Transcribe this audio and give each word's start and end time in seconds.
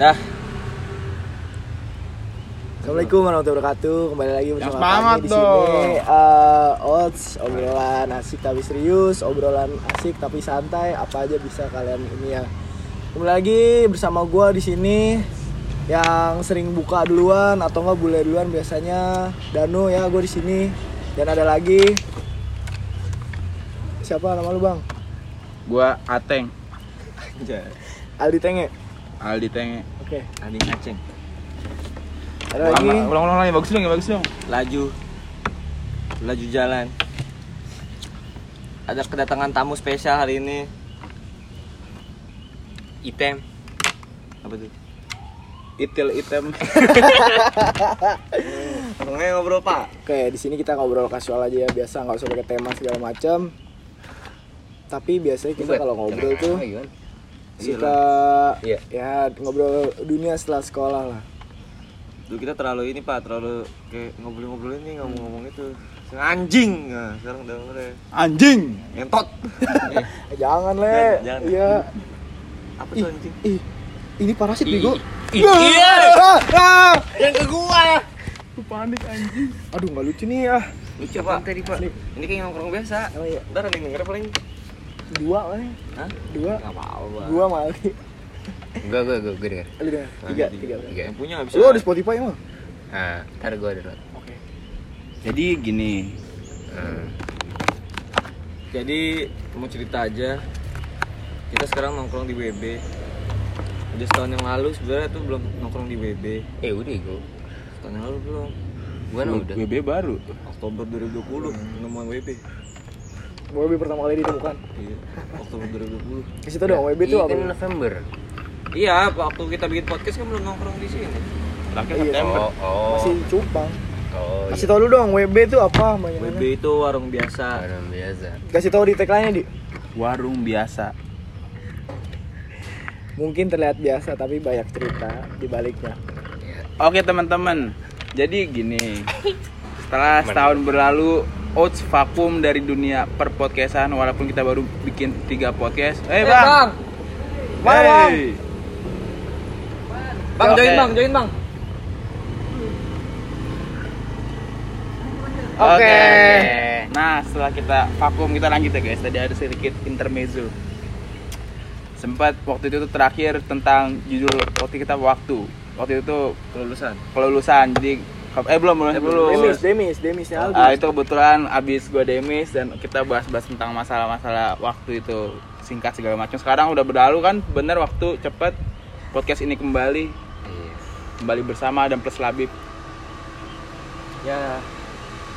Dah. 0.00 0.16
Assalamualaikum 2.80 3.20
warahmatullahi 3.28 3.60
wabarakatuh. 3.60 3.98
Kembali 4.16 4.32
lagi 4.32 4.50
bersama 4.56 4.80
kami 4.80 5.12
di 5.20 5.28
dong. 5.28 5.44
sini. 5.68 5.84
Eh, 6.00 6.72
Oats, 6.82 7.22
obrolan 7.38 8.08
asik 8.16 8.40
tapi 8.40 8.60
serius, 8.64 9.20
obrolan 9.20 9.70
asik 9.92 10.16
tapi 10.16 10.40
santai, 10.40 10.96
apa 10.96 11.28
aja 11.28 11.36
bisa 11.36 11.68
kalian 11.68 12.00
ini 12.18 12.40
ya. 12.40 12.44
Kembali 13.12 13.30
lagi 13.36 13.62
bersama 13.86 14.24
gua 14.24 14.50
di 14.56 14.64
sini 14.64 15.20
yang 15.92 16.40
sering 16.40 16.72
buka 16.72 17.04
duluan 17.04 17.60
atau 17.60 17.84
enggak 17.84 17.98
bule 18.00 18.20
duluan 18.24 18.48
biasanya 18.48 19.28
Danu 19.52 19.92
ya 19.92 20.06
gue 20.06 20.22
di 20.22 20.30
sini 20.30 20.60
dan 21.18 21.26
ada 21.26 21.42
lagi 21.42 21.82
siapa 24.00 24.38
nama 24.38 24.46
lu 24.54 24.62
bang 24.62 24.78
Gua 25.66 25.98
Ateng, 26.06 26.46
Aldi 28.22 28.38
Tenge 28.38 28.66
Aldi 29.22 29.48
Tenge. 29.54 29.86
oke 30.02 30.18
Adi 30.42 30.58
Aceng. 30.66 30.98
ada 32.50 32.74
lagi 32.74 32.90
Ulang-ulang 33.06 33.38
lagi 33.38 33.54
bagus 33.54 33.70
dong, 33.70 33.86
ya 33.86 33.90
bagus 33.94 34.10
dong. 34.10 34.24
Laju. 34.50 34.90
Laju 36.26 36.46
jalan. 36.50 36.86
Ada 38.90 39.06
kedatangan 39.06 39.54
tamu 39.54 39.78
spesial 39.78 40.18
hari 40.18 40.42
ini. 40.42 40.66
Item. 43.06 43.40
Apa 44.42 44.54
tuh? 44.58 44.70
Itil 45.80 46.08
item. 46.18 46.50
Ngomongnya 49.00 49.38
ngobrol 49.38 49.62
pak. 49.64 49.88
Oke, 50.04 50.28
di 50.34 50.38
sini 50.38 50.58
kita 50.58 50.76
ngobrol 50.76 51.08
kasual 51.08 51.46
aja 51.46 51.64
ya, 51.64 51.68
biasa 51.70 52.04
nggak 52.04 52.18
usah 52.20 52.28
pakai 52.28 52.46
tema 52.58 52.70
segala 52.76 52.98
macam. 53.00 53.48
Tapi 54.90 55.12
biasanya 55.22 55.54
kita 55.56 55.72
kalau 55.78 55.94
ngobrol 55.96 56.36
tuh 56.36 56.58
suka 57.56 57.96
Iya. 58.60 58.78
ya 58.88 59.12
ngobrol 59.34 59.72
dunia 60.00 60.34
setelah 60.34 60.60
sekolah 60.60 61.02
lah. 61.08 61.22
Dulu 62.24 62.38
kita 62.38 62.54
terlalu 62.54 62.88
ini 62.88 63.00
pak, 63.00 63.22
terlalu 63.22 63.62
kayak 63.88 64.16
ngobrol-ngobrol 64.16 64.72
ini 64.74 64.96
ngomong-ngomong 64.96 65.44
itu. 65.46 65.66
Anjing. 66.12 66.88
Nah, 66.88 67.16
sekarang 67.18 67.40
udah 67.42 67.56
mulai 67.62 67.88
Anjing. 68.10 68.60
ngentot. 68.94 69.26
Eh, 69.92 70.04
jangan 70.36 70.76
le, 70.76 70.92
Jangan, 70.92 71.20
jangan. 71.22 71.40
iya. 71.46 71.70
Apa 72.74 72.90
tuh 72.90 73.06
anjing? 73.06 73.34
ih, 73.42 73.60
ini 74.18 74.32
parasit 74.32 74.66
bego. 74.66 74.96
Iya. 75.30 75.52
Ah, 76.22 76.38
ah. 76.52 76.92
Yang 77.16 77.32
ke 77.34 77.44
gua. 77.48 77.84
Lu 78.52 78.62
panik 78.62 79.00
anjing. 79.02 79.48
Aduh 79.70 79.88
nggak 79.88 80.04
lucu 80.04 80.24
nih 80.24 80.40
ya. 80.44 80.58
Lucu 81.00 81.18
pak 81.18 81.40
tadi 81.42 81.60
pak. 81.60 81.76
Ini 81.80 82.24
kayak 82.26 82.40
nongkrong 82.44 82.70
biasa. 82.70 82.98
Oh 83.16 83.24
iya, 83.24 83.40
Ntar 83.48 83.64
ada 83.64 83.72
yang 83.72 83.84
denger 83.88 84.04
paling. 84.04 84.24
Dua 85.18 85.38
mana? 85.52 85.68
Hah? 85.98 86.10
Dua, 86.32 86.52
Gak 86.56 86.72
apa-apa. 86.72 87.20
dua 87.28 87.44
mali. 87.48 87.88
Gue, 88.72 89.00
gue, 89.04 89.16
gue, 89.20 89.32
gue 89.38 89.48
denger 89.52 89.68
Lu 89.78 89.88
dengar? 89.92 90.08
Tiga, 90.32 90.44
tiga. 90.50 90.74
Tiga 90.80 91.02
Yang 91.06 91.16
punya 91.20 91.34
bisa. 91.46 91.54
Lu 91.60 91.64
ada 91.68 91.80
Spotify 91.80 92.14
emang? 92.18 92.38
Nah, 92.92 93.20
ntar 93.38 93.52
gue 93.54 93.70
download 93.78 94.00
Oke. 94.18 94.34
Jadi 95.22 95.44
gini, 95.62 95.92
hmm. 96.74 97.04
Jadi 98.72 99.28
mau 99.52 99.68
cerita 99.68 100.08
aja. 100.08 100.40
Kita 101.52 101.64
sekarang 101.68 101.92
nongkrong 102.00 102.24
di 102.24 102.32
WB. 102.32 102.80
Udah 103.92 104.06
setahun 104.08 104.32
yang 104.32 104.44
lalu 104.48 104.68
sebenarnya 104.72 105.08
tuh 105.12 105.20
belum 105.20 105.42
nongkrong 105.60 105.86
di 105.92 105.96
WB. 106.00 106.24
Eh 106.64 106.72
udah 106.72 106.96
gue 106.96 107.20
Setahun 107.76 107.92
yang 107.92 108.04
lalu 108.08 108.18
belum. 108.24 108.50
Gue 109.12 109.22
udah 109.28 109.56
WB 109.60 109.74
baru. 109.84 110.16
Oktober 110.48 110.88
2020 110.88 111.52
penemuan 111.52 112.06
WB. 112.08 112.28
WB 113.52 113.72
pertama 113.76 114.08
kali 114.08 114.24
ditemukan. 114.24 114.54
Iya. 114.80 114.96
Oktober 115.36 115.66
2020. 115.68 116.44
Kasih 116.48 116.58
tau 116.58 116.68
dong, 116.72 116.82
WB 116.88 117.00
itu 117.04 117.16
Iya, 117.16 117.24
apa? 117.28 117.34
November 117.36 117.92
Iya, 118.72 118.96
waktu 119.12 119.42
kita 119.52 119.64
bikin 119.68 119.84
podcast 119.84 120.16
kan 120.16 120.26
belum 120.32 120.42
nongkrong 120.48 120.76
di 120.80 120.88
sini. 120.88 121.08
Terakhir 121.76 121.94
Iya. 121.94 122.04
September. 122.08 122.40
Oh, 122.40 122.50
oh 122.64 122.90
Masih 122.96 123.14
cupang. 123.28 123.70
Oh, 124.12 124.44
Kasih 124.48 124.66
tau 124.68 124.80
lu 124.80 124.88
dong, 124.88 125.12
WB 125.12 125.36
itu 125.44 125.58
apa? 125.60 125.96
WB 125.96 126.04
Bagaimana? 126.08 126.40
itu 126.40 126.70
warung 126.80 127.08
biasa. 127.08 127.46
Orang 127.64 127.86
biasa 127.88 128.28
Kasih 128.48 128.70
tau 128.72 128.84
di 128.88 128.94
tagline-nya, 128.96 129.32
Di. 129.36 129.42
Warung 129.92 130.40
biasa. 130.40 130.96
Mungkin 133.12 133.52
terlihat 133.52 133.76
biasa 133.76 134.16
tapi 134.16 134.40
banyak 134.40 134.64
cerita 134.72 135.28
di 135.36 135.44
baliknya. 135.44 135.92
Oke 136.80 137.04
teman-teman, 137.04 137.76
jadi 138.16 138.48
gini. 138.48 139.04
Setelah 139.84 140.24
setahun 140.24 140.64
berlalu, 140.64 141.20
Oats 141.52 141.84
vakum 141.84 142.40
dari 142.40 142.64
dunia 142.64 143.04
per 143.04 143.28
podcastan 143.28 143.92
walaupun 143.92 144.24
kita 144.24 144.40
baru 144.40 144.64
bikin 144.88 145.12
tiga 145.28 145.52
podcast. 145.52 146.00
Eh 146.08 146.24
bang, 146.24 146.72
Mana, 147.60 147.80
Bang? 147.84 148.08
Hey. 148.08 148.32
Bang, 150.40 150.50
join 150.56 150.64
Oke. 150.72 150.78
bang, 150.80 150.90
join 150.96 151.10
bang. 151.12 151.28
Oke. 155.60 156.00
Nah, 156.96 157.20
setelah 157.20 157.52
kita 157.52 157.78
vakum 158.00 158.32
kita 158.32 158.48
lanjut 158.48 158.72
ya 158.72 158.80
guys. 158.80 159.00
Tadi 159.04 159.18
ada 159.20 159.34
sedikit 159.36 159.76
intermezzo. 159.84 160.48
Sempat 162.00 162.32
waktu 162.48 162.72
itu 162.72 162.88
tuh 162.88 162.90
terakhir 162.90 163.44
tentang 163.44 164.00
judul 164.08 164.40
waktu 164.56 164.76
kita 164.80 164.96
waktu. 164.96 165.44
Waktu 165.76 166.00
itu 166.00 166.18
Kelulusan. 166.56 166.94
kelulusan. 167.12 167.66
Jadi 167.76 168.00
eh 168.34 168.56
belum 168.56 168.74
belum 168.74 168.90
Eh, 168.90 168.98
belum. 168.98 169.14
belum. 169.28 169.28
Demis, 169.44 169.58
Demis, 169.58 169.96
Demisnya 169.98 170.38
Aldi. 170.42 170.56
Ah, 170.56 170.70
itu 170.70 170.80
kebetulan 170.82 171.44
abis 171.46 171.84
gue 171.86 172.00
demis 172.02 172.48
dan 172.48 172.72
kita 172.74 173.02
bahas-bahas 173.02 173.44
tentang 173.44 173.70
masalah-masalah 173.70 174.56
waktu 174.56 174.98
itu 174.98 175.36
singkat 175.60 175.92
segala 175.92 176.16
macam. 176.16 176.34
Sekarang 176.34 176.72
udah 176.72 176.80
berlalu 176.80 177.20
kan, 177.20 177.36
bener 177.46 177.76
waktu 177.76 178.16
cepet 178.18 178.56
podcast 179.10 179.40
ini 179.40 179.52
kembali 179.52 180.08
Iya 180.42 180.72
kembali 181.18 181.42
bersama 181.44 181.84
dan 181.84 182.00
plus 182.00 182.16
Labib. 182.16 182.48
Ya. 184.22 184.58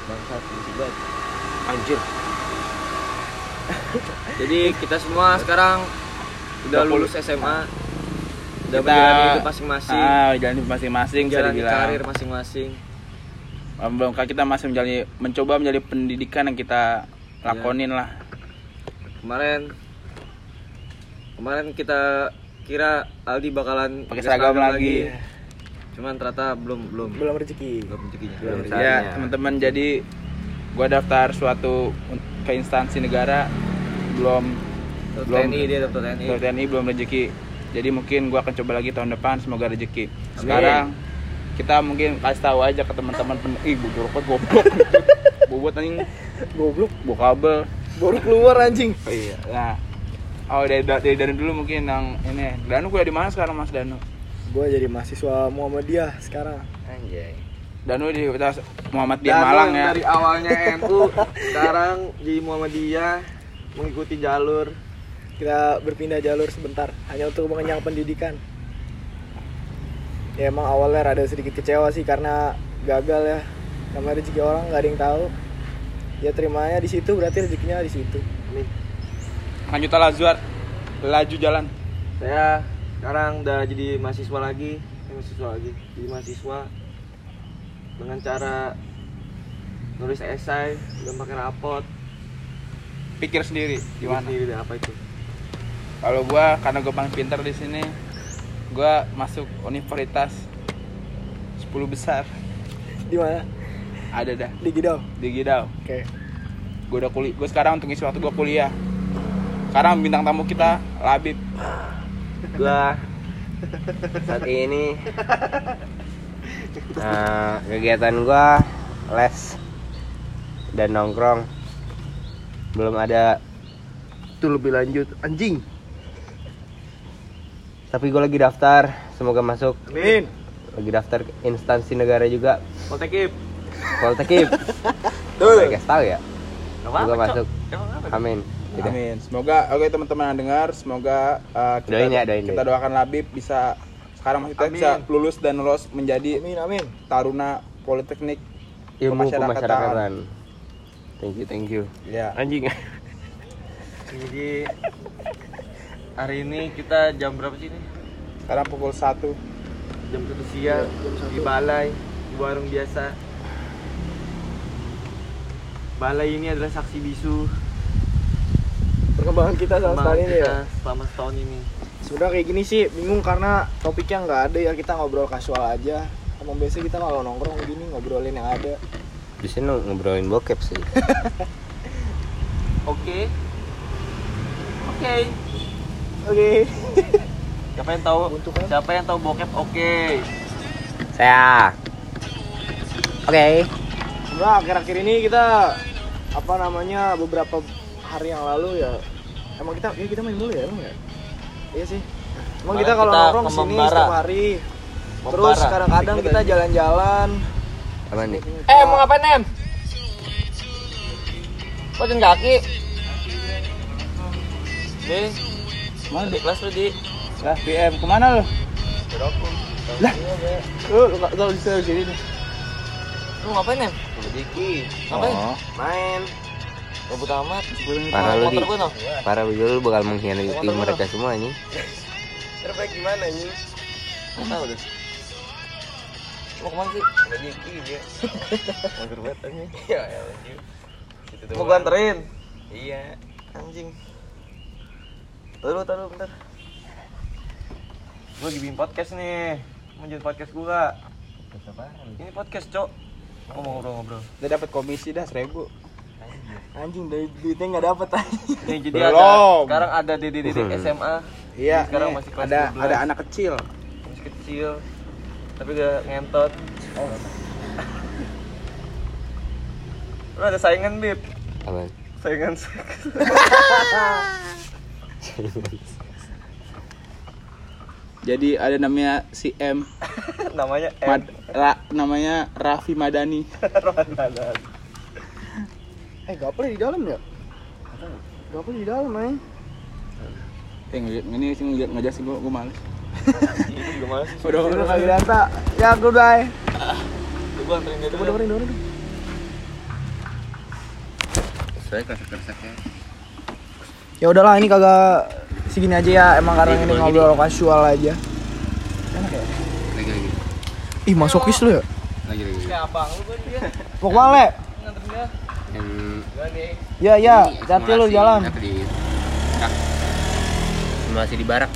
Bangsat 0.06 0.42
musibah. 0.42 0.92
Anjir 1.66 2.00
Jadi 4.40 4.60
kita 4.76 4.96
semua 4.96 5.36
sekarang 5.36 5.82
udah 6.66 6.82
20. 6.82 6.92
lulus 6.92 7.14
SMA. 7.18 7.66
Udah 8.66 8.80
Kita- 8.80 8.88
menjalani 8.88 9.24
hidup 9.32 9.46
masing-masing. 9.46 9.98
Ah, 10.00 10.32
jalan 10.36 10.54
hidup 10.56 10.70
masing-masing 10.70 11.24
menjalani 11.28 11.62
karir 11.62 12.02
masing-masing. 12.02 12.70
Ah, 13.76 13.92
belum 13.92 14.16
kan 14.16 14.24
kita 14.24 14.48
masih 14.48 14.72
menjalani 14.72 15.04
mencoba 15.20 15.60
menjadi 15.60 15.80
pendidikan 15.84 16.48
yang 16.48 16.56
kita 16.56 17.04
lakonin 17.44 17.92
lah. 17.92 18.08
Kemarin 19.20 19.68
kemarin 21.36 21.66
kita 21.76 22.32
kira 22.64 23.06
Aldi 23.28 23.50
bakalan 23.52 24.08
Pakai 24.08 24.24
seragam 24.24 24.56
lagi. 24.56 25.12
Cuman 25.92 26.16
ternyata 26.16 26.56
belum 26.56 26.88
belum 26.92 27.10
Belum 27.20 27.36
rezeki. 27.36 27.74
belum 27.84 28.00
rezekinya. 28.08 28.38
Belum. 28.40 28.80
Ya, 28.80 28.96
teman-teman 29.12 29.54
jadi 29.60 29.88
gua 30.76 30.88
daftar 30.88 31.36
suatu 31.36 31.92
ke 32.48 32.52
instansi 32.56 33.04
negara 33.04 33.52
belum 34.16 34.44
Daftar 35.16 35.28
belum 35.28 35.42
TNI 35.52 35.62
dia 35.68 35.80
daftar 35.84 36.02
TNI. 36.04 36.26
TNI 36.40 36.64
belum 36.72 36.84
rezeki. 36.96 37.24
Jadi 37.76 37.90
mungkin 37.92 38.32
gua 38.32 38.40
akan 38.40 38.56
coba 38.56 38.72
lagi 38.80 38.96
tahun 38.96 39.12
depan 39.20 39.44
semoga 39.44 39.68
rezeki. 39.68 40.08
Sekarang 40.40 40.96
kita 41.56 41.80
mungkin 41.80 42.20
kasih 42.20 42.44
tahu 42.44 42.60
aja 42.62 42.82
ke 42.84 42.92
teman-teman 42.92 43.38
pen- 43.40 43.62
ih 43.64 43.76
gue 43.76 43.90
rokok 43.96 44.24
goblok. 44.28 44.66
Bobot 45.52 45.78
anjing 45.78 46.02
Goblok, 46.58 46.92
bawa 47.06 47.18
kabel. 47.32 47.60
baru 47.96 48.18
keluar 48.20 48.56
anjing. 48.60 48.92
Oh 49.08 49.14
iya. 49.14 49.38
Nah. 49.48 49.76
Oh 50.46 50.62
dari 50.62 50.84
dari, 50.84 51.16
dari 51.16 51.32
dulu 51.32 51.64
mungkin 51.64 51.88
yang 51.88 52.20
ini. 52.28 52.60
Danu 52.68 52.92
kuliah 52.92 53.08
di 53.08 53.16
mana 53.16 53.32
sekarang 53.32 53.56
Mas 53.56 53.72
Danu? 53.72 53.96
Gue 54.52 54.68
jadi 54.68 54.86
mahasiswa 54.86 55.48
Muhammadiyah 55.48 56.20
sekarang. 56.20 56.60
Anjay 56.86 57.34
Danu 57.82 58.10
di 58.10 58.20
Universitas 58.20 58.60
Muhammadiyah 58.90 59.32
Dan 59.32 59.46
Malang 59.46 59.70
ya. 59.72 59.86
Dari 59.90 60.04
awalnya 60.04 60.52
NU, 60.76 61.00
sekarang 61.54 61.96
di 62.18 62.36
Muhammadiyah 62.42 63.14
mengikuti 63.76 64.16
jalur 64.18 64.74
Kita 65.36 65.84
berpindah 65.84 66.24
jalur 66.24 66.48
sebentar 66.48 66.90
hanya 67.12 67.28
untuk 67.28 67.52
mengenyang 67.52 67.84
pendidikan. 67.84 68.40
Ya 70.36 70.52
emang 70.52 70.68
awalnya 70.68 71.08
rada 71.12 71.24
sedikit 71.24 71.56
kecewa 71.56 71.88
sih 71.96 72.04
karena 72.04 72.60
gagal 72.84 73.24
ya. 73.24 73.40
Namanya 73.96 74.20
rezeki 74.20 74.40
orang 74.44 74.64
nggak 74.68 74.82
ada 74.84 74.88
yang 74.88 75.00
tahu. 75.00 75.24
Ya 76.20 76.32
terimanya 76.36 76.80
di 76.84 76.90
situ 76.92 77.12
berarti 77.16 77.48
rezekinya 77.48 77.80
di 77.80 77.92
situ. 77.92 78.20
nih. 78.52 78.68
Lanjut 79.72 79.92
Lazuar. 79.96 80.38
Laju 81.04 81.36
jalan. 81.40 81.66
Saya 82.20 82.64
sekarang 83.00 83.44
udah 83.44 83.68
jadi 83.70 84.02
mahasiswa 84.02 84.40
lagi, 84.40 84.82
eh, 84.82 85.14
mahasiswa 85.14 85.48
lagi, 85.52 85.72
jadi 85.94 86.08
mahasiswa 86.10 86.60
dengan 87.96 88.18
cara 88.24 88.56
nulis 90.00 90.20
esai 90.20 90.76
dan 91.06 91.14
pakai 91.16 91.36
rapot. 91.36 91.84
Pikir 93.22 93.46
sendiri 93.48 93.80
gimana? 94.00 94.26
Sendiri 94.28 94.52
deh, 94.52 94.58
apa 94.58 94.74
itu? 94.76 94.92
Kalau 96.04 96.22
gua 96.28 96.60
karena 96.60 96.80
gua 96.84 96.94
paling 96.96 97.14
pintar 97.14 97.40
di 97.40 97.54
sini, 97.56 97.84
gua 98.76 99.08
masuk 99.16 99.48
universitas 99.64 100.36
10 101.72 101.88
besar. 101.88 102.28
Di 103.08 103.16
mana? 103.16 103.48
Ada 104.12 104.36
dah 104.36 104.52
Di 104.60 104.70
Gidau. 104.76 105.00
di 105.24 105.28
Gidau. 105.32 105.72
Oke. 105.82 106.04
Gue 106.92 106.98
udah 107.00 107.12
kuliah. 107.12 107.34
Gue 107.34 107.48
sekarang 107.48 107.80
untuk 107.80 107.88
ngisi 107.90 108.04
waktu 108.04 108.20
gue 108.20 108.34
kuliah. 108.36 108.70
Sekarang 109.72 110.04
bintang 110.04 110.28
tamu 110.28 110.44
kita 110.44 110.84
Labib. 111.00 111.40
Gua 112.60 113.00
saat 114.28 114.46
ini 114.46 114.96
nah, 117.00 117.62
kegiatan 117.66 118.16
gua 118.26 118.62
les 119.14 119.38
dan 120.76 120.92
nongkrong 120.92 121.48
belum 122.76 122.96
ada 123.00 123.40
itu 124.36 124.48
lebih 124.52 124.76
lanjut 124.76 125.08
anjing 125.24 125.64
tapi 127.96 128.12
gue 128.12 128.20
lagi 128.20 128.36
daftar 128.36 128.92
semoga 129.16 129.40
masuk 129.40 129.80
Amin. 129.88 130.28
lagi 130.76 130.90
daftar 130.92 131.24
ke 131.24 131.32
instansi 131.48 131.96
negara 131.96 132.28
juga 132.28 132.60
Poltekip. 132.92 133.32
Poltekip 134.04 134.52
Tuh. 135.40 135.64
Gue 135.64 135.72
kasih 135.72 135.88
tahu 135.88 136.04
ya 136.04 136.20
semoga 136.84 137.16
masuk 137.16 137.48
Cok. 137.48 137.72
Emang 137.72 137.90
apa? 137.96 138.08
amin. 138.12 138.40
Amin. 138.76 139.16
Semoga 139.24 139.72
oke 139.72 139.88
teman-teman 139.88 140.36
yang 140.36 140.40
dengar, 140.44 140.68
semoga 140.76 141.40
uh, 141.56 141.80
kita 141.80 141.96
Doain 141.96 142.12
ya, 142.12 142.28
doain, 142.28 142.44
kita 142.44 142.60
doain. 142.60 142.68
doakan 142.76 142.92
Labib 142.92 143.26
bisa 143.32 143.80
sekarang 144.20 144.52
kita 144.52 144.68
Amin. 144.68 144.76
bisa 144.76 144.90
lulus 145.08 145.40
dan 145.40 145.56
lolos 145.64 145.88
menjadi 145.96 146.44
Amin 146.44 146.60
amin. 146.60 146.84
taruna 147.08 147.64
politeknik 147.88 148.44
ilmu 149.00 149.32
Pemasyarakatan. 149.32 150.28
thank 151.24 151.40
you 151.40 151.48
thank 151.48 151.72
you 151.72 151.88
ya. 152.04 152.36
anjing 152.36 152.68
Jadi 154.12 154.68
hari 156.16 156.48
ini 156.48 156.72
kita 156.72 157.12
jam 157.20 157.36
berapa 157.36 157.60
sih 157.60 157.68
ini? 157.68 157.80
Sekarang 158.44 158.66
pukul 158.72 158.96
1 158.96 159.20
Jam 160.14 160.22
satu 160.32 160.44
siang 160.56 160.88
di 161.34 161.40
balai 161.44 161.92
di 162.32 162.36
warung 162.40 162.70
biasa. 162.72 163.12
Balai 166.00 166.40
ini 166.40 166.52
adalah 166.52 166.72
saksi 166.72 166.98
bisu 167.04 167.50
Perkembangan 169.16 169.56
kita 169.56 169.76
sama 169.80 169.96
perkembangan 169.96 170.16
sekali 170.16 170.24
ini 170.24 170.38
ya. 170.40 170.56
selama 170.84 171.04
setahun 171.08 171.36
ini. 171.36 171.60
Sebenarnya 172.06 172.32
kayak 172.38 172.48
gini 172.48 172.62
sih 172.64 172.82
bingung 172.92 173.22
karena 173.26 173.66
topiknya 173.82 174.18
nggak 174.28 174.42
ada 174.52 174.60
ya 174.62 174.72
kita 174.76 174.92
ngobrol 174.96 175.28
kasual 175.28 175.64
aja. 175.64 176.06
Emang 176.40 176.60
biasa 176.60 176.84
kita 176.84 177.00
kalau 177.00 177.24
nongkrong 177.26 177.60
gini 177.66 177.84
ngobrolin 177.92 178.36
yang 178.36 178.48
ada. 178.48 178.80
di 179.36 179.52
sini 179.52 179.68
ngobrolin 179.68 180.26
bokep 180.32 180.58
sih 180.58 180.80
Oke. 182.92 183.30
Oke. 184.90 185.16
Oke. 186.26 186.52
Siapa 187.76 187.90
yang 187.92 188.04
tahu? 188.04 188.20
Siapa 188.66 188.90
yang 188.92 189.06
tahu 189.06 189.18
bokep? 189.22 189.50
Oke. 189.54 189.94
saya 191.16 191.72
oke 193.24 193.48
Sebenarnya 194.28 194.56
akhir-akhir 194.60 194.96
ini 195.00 195.14
kita 195.24 195.76
apa 196.36 196.54
namanya 196.60 197.16
beberapa 197.16 197.64
hari 198.04 198.36
yang 198.36 198.44
lalu 198.44 198.84
ya 198.84 199.00
emang 199.64 199.80
kita 199.80 199.96
ya 199.96 200.08
kita 200.12 200.20
main 200.20 200.36
dulu 200.36 200.52
ya 200.52 200.68
emang 200.68 200.80
ya 200.84 200.92
iya 201.72 201.86
sih 201.88 202.00
emang 202.68 202.76
kita 202.84 202.92
kalau 203.00 203.12
nongkrong 203.16 203.46
ke 203.48 203.52
sini 203.56 203.76
setiap 203.80 204.12
hari 204.12 204.46
terus 205.24 205.60
kadang-kadang 205.64 206.18
kita 206.20 206.40
jalan-jalan 206.44 207.30
apa 208.12 208.22
nih 208.28 208.42
Eh, 208.68 208.82
mau 208.84 208.96
ngapain, 209.00 209.22
Nem? 209.24 209.42
Kok 211.96 212.06
jalan 212.12 212.20
kaki? 212.20 212.56
Di, 215.08 215.20
Mana 216.14 216.30
di 216.30 216.38
kelas 216.38 216.60
lu, 216.62 216.70
Di. 216.70 216.88
Lah, 217.42 217.58
PM 217.66 217.94
ke 217.98 218.06
mana 218.06 218.42
lo? 218.42 218.44
Lah, 220.02 220.14
lu 220.90 221.00
lu 221.14 221.16
nggak 221.22 221.34
tahu 221.34 221.50
di 221.54 221.60
sini 221.62 222.02
nih. 222.06 222.18
Lu 223.46 223.54
ngapain, 223.54 223.78
Nem? 223.78 223.94
Diki 224.34 224.90
Ngapain? 225.10 225.36
Oh, 225.38 225.56
Main. 225.78 226.22
Gabut 227.06 227.30
amat. 227.30 227.64
Parah 228.10 228.34
lu, 228.38 228.46
Di. 228.50 228.58
No? 228.58 228.90
parah 229.22 229.44
lu 229.46 229.54
lu 229.54 229.80
bakal 229.82 230.02
mengkhianati 230.06 230.66
mereka 230.66 231.06
semua 231.06 231.38
nih 231.38 231.54
Terbaik 232.66 232.92
gimana, 232.98 233.24
ini? 233.30 233.50
Nggak 234.42 234.48
tahu 234.50 234.64
deh. 234.68 234.80
Mau 236.66 236.70
ke 236.74 236.76
mana 236.82 236.90
sih? 236.98 237.04
Ada 237.06 237.38
Diki, 237.38 237.74
dia. 237.86 238.00
Mager 239.06 239.20
banget, 239.22 239.38
anjing. 239.46 239.70
Ya, 239.86 240.02
Mau 241.54 241.66
gua 241.70 241.78
anterin? 241.78 242.26
Iya. 242.74 243.22
Anjing. 243.54 243.94
Taruh, 245.62 245.84
taruh, 245.84 246.08
bentar. 246.12 246.30
Gua 248.38 248.48
lagi 248.52 248.60
bikin 248.60 248.76
podcast 248.76 249.12
nih. 249.14 249.58
Mau 249.98 250.06
jadi 250.06 250.22
podcast 250.22 250.52
gua. 250.52 250.94
Ini 252.16 252.32
podcast, 252.32 252.68
Cok. 252.70 252.90
Mau 253.48 253.62
ngobrol-ngobrol. 253.62 254.20
udah 254.20 254.50
dapat 254.50 254.70
komisi 254.70 255.10
dah 255.12 255.24
seribu. 255.24 255.70
anjing 256.76 257.08
dari 257.08 257.32
duitnya 257.40 257.72
nggak 257.72 257.86
dapet 257.88 258.08
anjing 258.12 258.58
Nih, 258.68 258.78
jadi 258.84 258.98
Belum. 259.00 259.16
ada 259.16 259.28
sekarang 259.64 259.92
ada 259.96 260.14
di 260.20 260.28
di 260.28 260.52
SMA. 260.76 261.14
Iya, 261.56 261.80
Sekarang 261.88 262.10
nih, 262.12 262.16
masih 262.20 262.32
kelas 262.36 262.46
ada 262.46 262.62
12. 262.68 262.84
ada 262.84 262.96
anak 263.00 263.18
kecil. 263.24 263.54
Masih 264.04 264.24
kecil. 264.28 264.70
Tapi 265.56 265.70
udah 265.72 265.94
ngentot. 266.04 266.52
Lu 270.36 270.44
ada 270.44 270.60
saingan, 270.60 271.00
Bib. 271.00 271.20
apa 271.64 271.88
Saingan 272.20 272.54
seks. 272.60 273.00
Jadi 278.24 278.58
ada 278.58 278.76
namanya 278.76 279.22
si 279.30 279.54
M, 279.56 279.86
Namanya 280.58 280.90
M. 280.98 281.08
Mad- 281.08 281.30
Ra- 281.48 281.82
namanya 281.90 282.50
Raffi 282.52 282.94
Madani. 282.94 283.46
Ramadan. 283.86 284.56
eh 286.26 286.34
gaple 286.34 286.68
di 286.68 286.80
dalam 286.80 287.06
ya 287.06 287.22
gaple 288.50 288.74
di 288.74 288.84
dalam 288.84 289.08
main 289.08 289.38
Eh, 290.90 290.98
ngeliat- 290.98 291.28
ini 291.28 291.54
sih 291.54 291.62
ngeliat 291.64 291.90
ngejelasin 291.92 292.24
gua, 292.24 292.38
gua 292.40 292.54
males. 292.56 292.78
Juga 294.02 294.26
sih? 294.26 294.42
Udah, 294.42 294.62
udah 294.66 294.88
lagi 294.88 295.06
data 295.06 295.40
ya 295.76 295.94
goodbye 295.94 296.50
Coba 297.56 297.74
anterin 297.78 297.98
dia 298.00 298.10
dulu. 298.10 298.26
dengerin 298.26 298.48
dengerin 298.50 298.70
saya 301.86 302.02
kasih 302.04 302.26
kersaknya 302.26 302.74
ya 304.24 304.32
udahlah 304.32 304.56
ini 304.56 304.68
kagak 304.72 305.28
segini 305.68 305.92
aja 305.96 306.12
ya 306.12 306.28
emang 306.40 306.56
karena 306.56 306.80
ini 306.80 306.94
ngobrol 306.96 307.36
kasual 307.36 307.84
aja. 307.84 308.16
Lagi 309.96 310.12
lagi. 310.12 310.30
Ih 311.12 311.16
masokis 311.16 311.60
lu 311.60 311.76
ya? 311.76 311.84
Lagi 312.32 312.44
lagi. 312.48 312.64
Abang 312.72 313.10
lu 313.12 313.24
kan 313.28 313.40
dia. 313.44 313.60
mau 314.00 314.10
ke 314.12 314.16
mana 314.16 314.32
le 314.32 314.46
Nganterin 314.84 315.08
dia. 315.12 315.26
yang 315.76 315.88
Gua 316.36 316.48
nih. 316.52 316.72
ya 317.04 317.14
ya 317.20 317.38
hati 317.52 317.92
lu 317.96 318.06
jalan. 318.08 318.40
Apa 318.48 318.60
di 321.32 321.46
barak? 321.48 321.72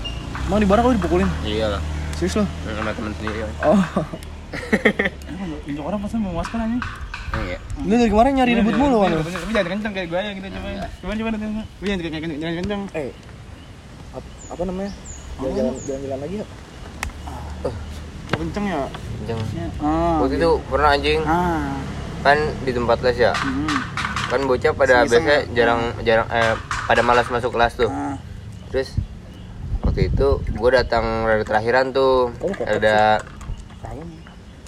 Emang 0.47 0.59
di 0.59 0.67
barak 0.67 0.83
lu 0.87 0.93
dipukulin? 0.95 1.29
Iya 1.43 1.75
lah. 1.75 1.81
Serius 2.19 2.39
lu? 2.39 2.45
Sama 2.67 2.91
teman 2.91 3.15
sendiri 3.15 3.43
ya 3.43 3.47
oh. 3.63 3.79
Ini 5.69 5.79
orang 5.79 5.99
pasti 6.03 6.17
mau 6.19 6.35
masuk 6.35 6.57
aja. 6.59 6.77
Iya 7.39 7.57
lu 7.79 7.93
dari 7.93 8.09
kemarin 8.09 8.31
nyari 8.33 8.51
ribut 8.55 8.75
mulu 8.75 8.97
kan 9.01 9.11
Tapi 9.15 9.51
jangan 9.51 9.69
kenceng 9.71 9.93
kayak 9.93 10.07
gue 10.07 10.19
ya 10.19 10.31
gitu 10.33 10.47
coba. 10.49 10.67
Coba 10.99 11.11
coba 11.15 11.29
nanti. 11.31 11.45
Tapi 11.45 11.85
jangan 11.85 11.99
kayak 12.01 12.13
kenceng, 12.19 12.39
jangan 12.39 12.55
kenceng. 12.57 12.81
eh 12.93 13.09
ap- 14.09 14.33
apa 14.49 14.61
namanya 14.63 14.91
jalan-jalan 15.37 15.73
jalan-jalan 15.79 16.19
lagi 16.19 16.35
ya 16.35 16.45
Mau 18.29 18.37
kenceng 18.39 18.65
ya. 18.67 18.81
Kenceng. 19.19 19.39
Ah. 19.79 20.17
waktu 20.21 20.35
itu 20.35 20.49
pernah 20.65 20.89
anjing 20.91 21.19
Ah. 21.23 21.73
kan 22.19 22.37
di 22.61 22.71
tempat 22.71 22.97
les 23.01 23.17
ya 23.17 23.33
Hmm. 23.33 23.77
kan 24.27 24.39
bocah 24.43 24.71
pada 24.71 24.95
biasanya 25.01 25.37
ya? 25.39 25.53
jarang 25.55 25.81
jarang 26.03 26.27
eh 26.29 26.53
pada 26.85 27.01
malas 27.01 27.25
masuk 27.27 27.51
kelas 27.51 27.73
tuh 27.75 27.87
Ah. 27.87 28.17
terus 28.69 28.93
waktu 29.81 30.07
itu 30.07 30.27
gue 30.43 30.69
datang 30.69 31.03
rada 31.23 31.41
terakhiran 31.41 31.89
tuh 31.89 32.29
ada. 32.59 33.17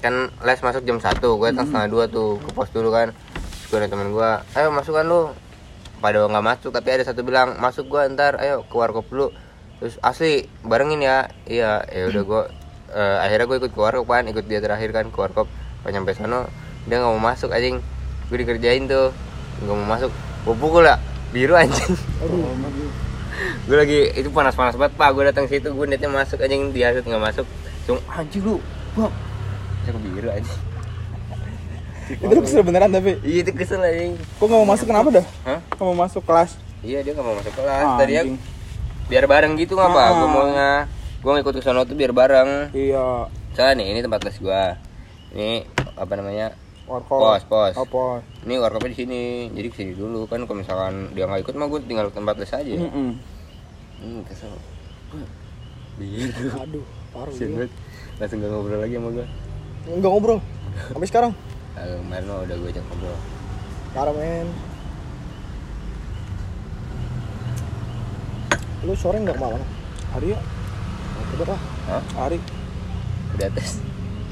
Kan 0.02 0.34
les 0.42 0.60
masuk 0.60 0.82
jam 0.82 0.98
1 0.98 1.22
gue 1.22 1.48
datang 1.54 1.70
setengah 1.70 1.90
dua 1.94 2.04
tuh 2.10 2.42
ke 2.42 2.50
pos 2.52 2.70
dulu 2.74 2.90
kan. 2.90 3.14
Gue 3.70 3.78
ada 3.78 3.88
temen 3.88 4.10
gue 4.10 4.30
ayo 4.58 4.68
masuk 4.74 4.98
kan 4.98 5.06
lu. 5.06 5.30
Pada 6.02 6.26
nggak 6.26 6.42
masuk 6.42 6.74
tapi 6.74 6.90
ada 6.90 7.06
satu 7.06 7.22
bilang 7.22 7.62
masuk 7.62 7.86
gue 7.86 8.02
ntar 8.18 8.42
ayo 8.42 8.66
ke 8.66 8.74
warkop 8.74 9.06
dulu 9.14 9.30
terus 9.78 10.02
asli 10.02 10.50
barengin 10.66 11.06
ya. 11.06 11.30
Iya 11.46 11.86
ya 11.86 12.04
udah 12.10 12.22
gue 12.26 12.44
eh, 12.98 13.18
akhirnya 13.22 13.46
gue 13.46 13.58
ikut 13.62 13.72
ke 13.78 13.80
warkop 13.80 14.10
kan 14.10 14.26
ikut 14.26 14.46
dia 14.50 14.58
terakhir 14.58 14.90
kan 14.90 15.06
ke 15.14 15.18
warkop. 15.22 15.46
Pas 15.86 15.94
nyampe 15.94 16.18
sono 16.18 16.50
dia 16.90 16.98
nggak 16.98 17.14
mau 17.14 17.22
masuk 17.22 17.54
anjing. 17.54 17.78
Gue 18.34 18.38
dikerjain 18.42 18.90
tuh 18.90 19.14
nggak 19.62 19.76
mau 19.78 19.88
masuk. 19.96 20.12
Gue 20.50 20.56
pukul 20.58 20.90
ya 20.90 20.98
biru 21.30 21.54
anjing. 21.54 21.94
Gue 23.66 23.78
lagi 23.78 24.12
itu 24.18 24.30
panas 24.34 24.58
panas 24.58 24.74
banget 24.74 24.98
pak. 24.98 25.10
Gue 25.14 25.24
datang 25.30 25.46
situ 25.46 25.70
gue 25.70 25.86
niatnya 25.86 26.10
masuk 26.10 26.42
anjing. 26.42 26.74
Dihasut 26.74 27.06
nggak 27.06 27.22
masuk 27.22 27.46
Cuma 27.86 28.00
anjing 28.14 28.44
lu 28.46 28.56
bang 28.94 29.14
saya 29.94 30.02
biru 30.06 30.30
anjing 30.30 30.60
Itu 32.12 32.28
lu 32.28 32.42
kesel 32.42 32.62
beneran 32.62 32.90
tapi. 32.90 33.12
iya 33.22 33.40
itu 33.42 33.52
kesel 33.54 33.80
anjing 33.80 34.20
Kok 34.36 34.44
nggak 34.44 34.60
mau 34.60 34.70
masuk 34.70 34.86
kenapa 34.86 35.10
dah? 35.12 35.26
Hah? 35.44 35.60
Nggak 35.70 35.86
mau 35.86 35.98
masuk 35.98 36.22
kelas. 36.22 36.52
iya 36.82 37.00
dia 37.00 37.12
nggak 37.12 37.24
mau 37.24 37.36
masuk 37.36 37.54
kelas 37.54 37.84
Ah, 37.86 37.96
tadi 37.96 38.14
ya 38.14 38.22
anjing. 38.22 38.38
biar 39.06 39.26
bareng 39.26 39.54
gitu 39.56 39.74
nggak 39.74 39.90
pak 39.90 40.02
Ah. 40.02 40.12
gue 40.14 40.28
mau 40.30 40.44
nggak 40.46 40.82
gue 41.22 41.32
ngikut 41.34 41.54
ke 41.54 41.62
sono 41.62 41.82
tuh 41.84 41.94
biar 41.94 42.12
bareng 42.12 42.50
Iya. 42.72 43.30
soalnya 43.52 43.74
nih 43.76 43.88
ini 43.90 44.00
tempat 44.00 44.22
les 44.22 44.38
gue 44.38 44.64
ini 45.32 45.52
apa 45.94 46.14
namanya 46.14 46.48
Warkop. 46.84 47.20
pos 47.22 47.44
pos 47.46 47.74
Oh, 47.76 47.86
pos. 47.86 48.20
ini 48.42 48.58
warkopnya 48.58 48.90
di 48.90 48.98
sini 48.98 49.22
jadi 49.50 49.68
ke 49.68 49.76
sini 49.78 49.92
dulu 49.94 50.26
kan 50.26 50.44
kalau 50.44 50.58
misalkan 50.58 51.12
dia 51.12 51.24
nggak 51.24 51.42
ikut 51.42 51.54
mah 51.54 51.68
gue 51.68 51.80
tinggal 51.82 52.08
ke 52.08 52.18
tempat 52.18 52.36
les 52.36 52.52
aja 52.52 52.74
Mm-mm. 52.74 53.10
hmm, 54.02 54.20
kesel 54.26 54.52
biru 55.94 56.50
aduh 56.58 56.86
banget. 57.14 57.70
Langsung 58.18 58.40
gak 58.40 58.50
ngobrol 58.50 58.80
lagi 58.80 58.96
sama 58.96 59.10
gue. 59.12 59.28
Enggak 59.90 60.12
ngobrol. 60.14 60.40
Sampai 60.94 61.08
sekarang. 61.10 61.32
Kemarin 61.74 62.24
mah 62.30 62.38
udah 62.46 62.56
gue 62.60 62.70
ajak 62.70 62.84
ngobrol. 62.86 63.18
Parah 63.96 64.14
men. 64.14 64.48
Lu 68.82 68.94
sore 68.98 69.18
nggak 69.22 69.38
ke 69.38 69.42
mana? 69.42 69.66
Hari 70.18 70.28
ya? 70.34 70.40
Udah 71.38 71.48
ah. 71.54 71.62
Hah? 71.90 72.04
Hari. 72.26 72.38
Udah 73.38 73.50
tes. 73.54 73.82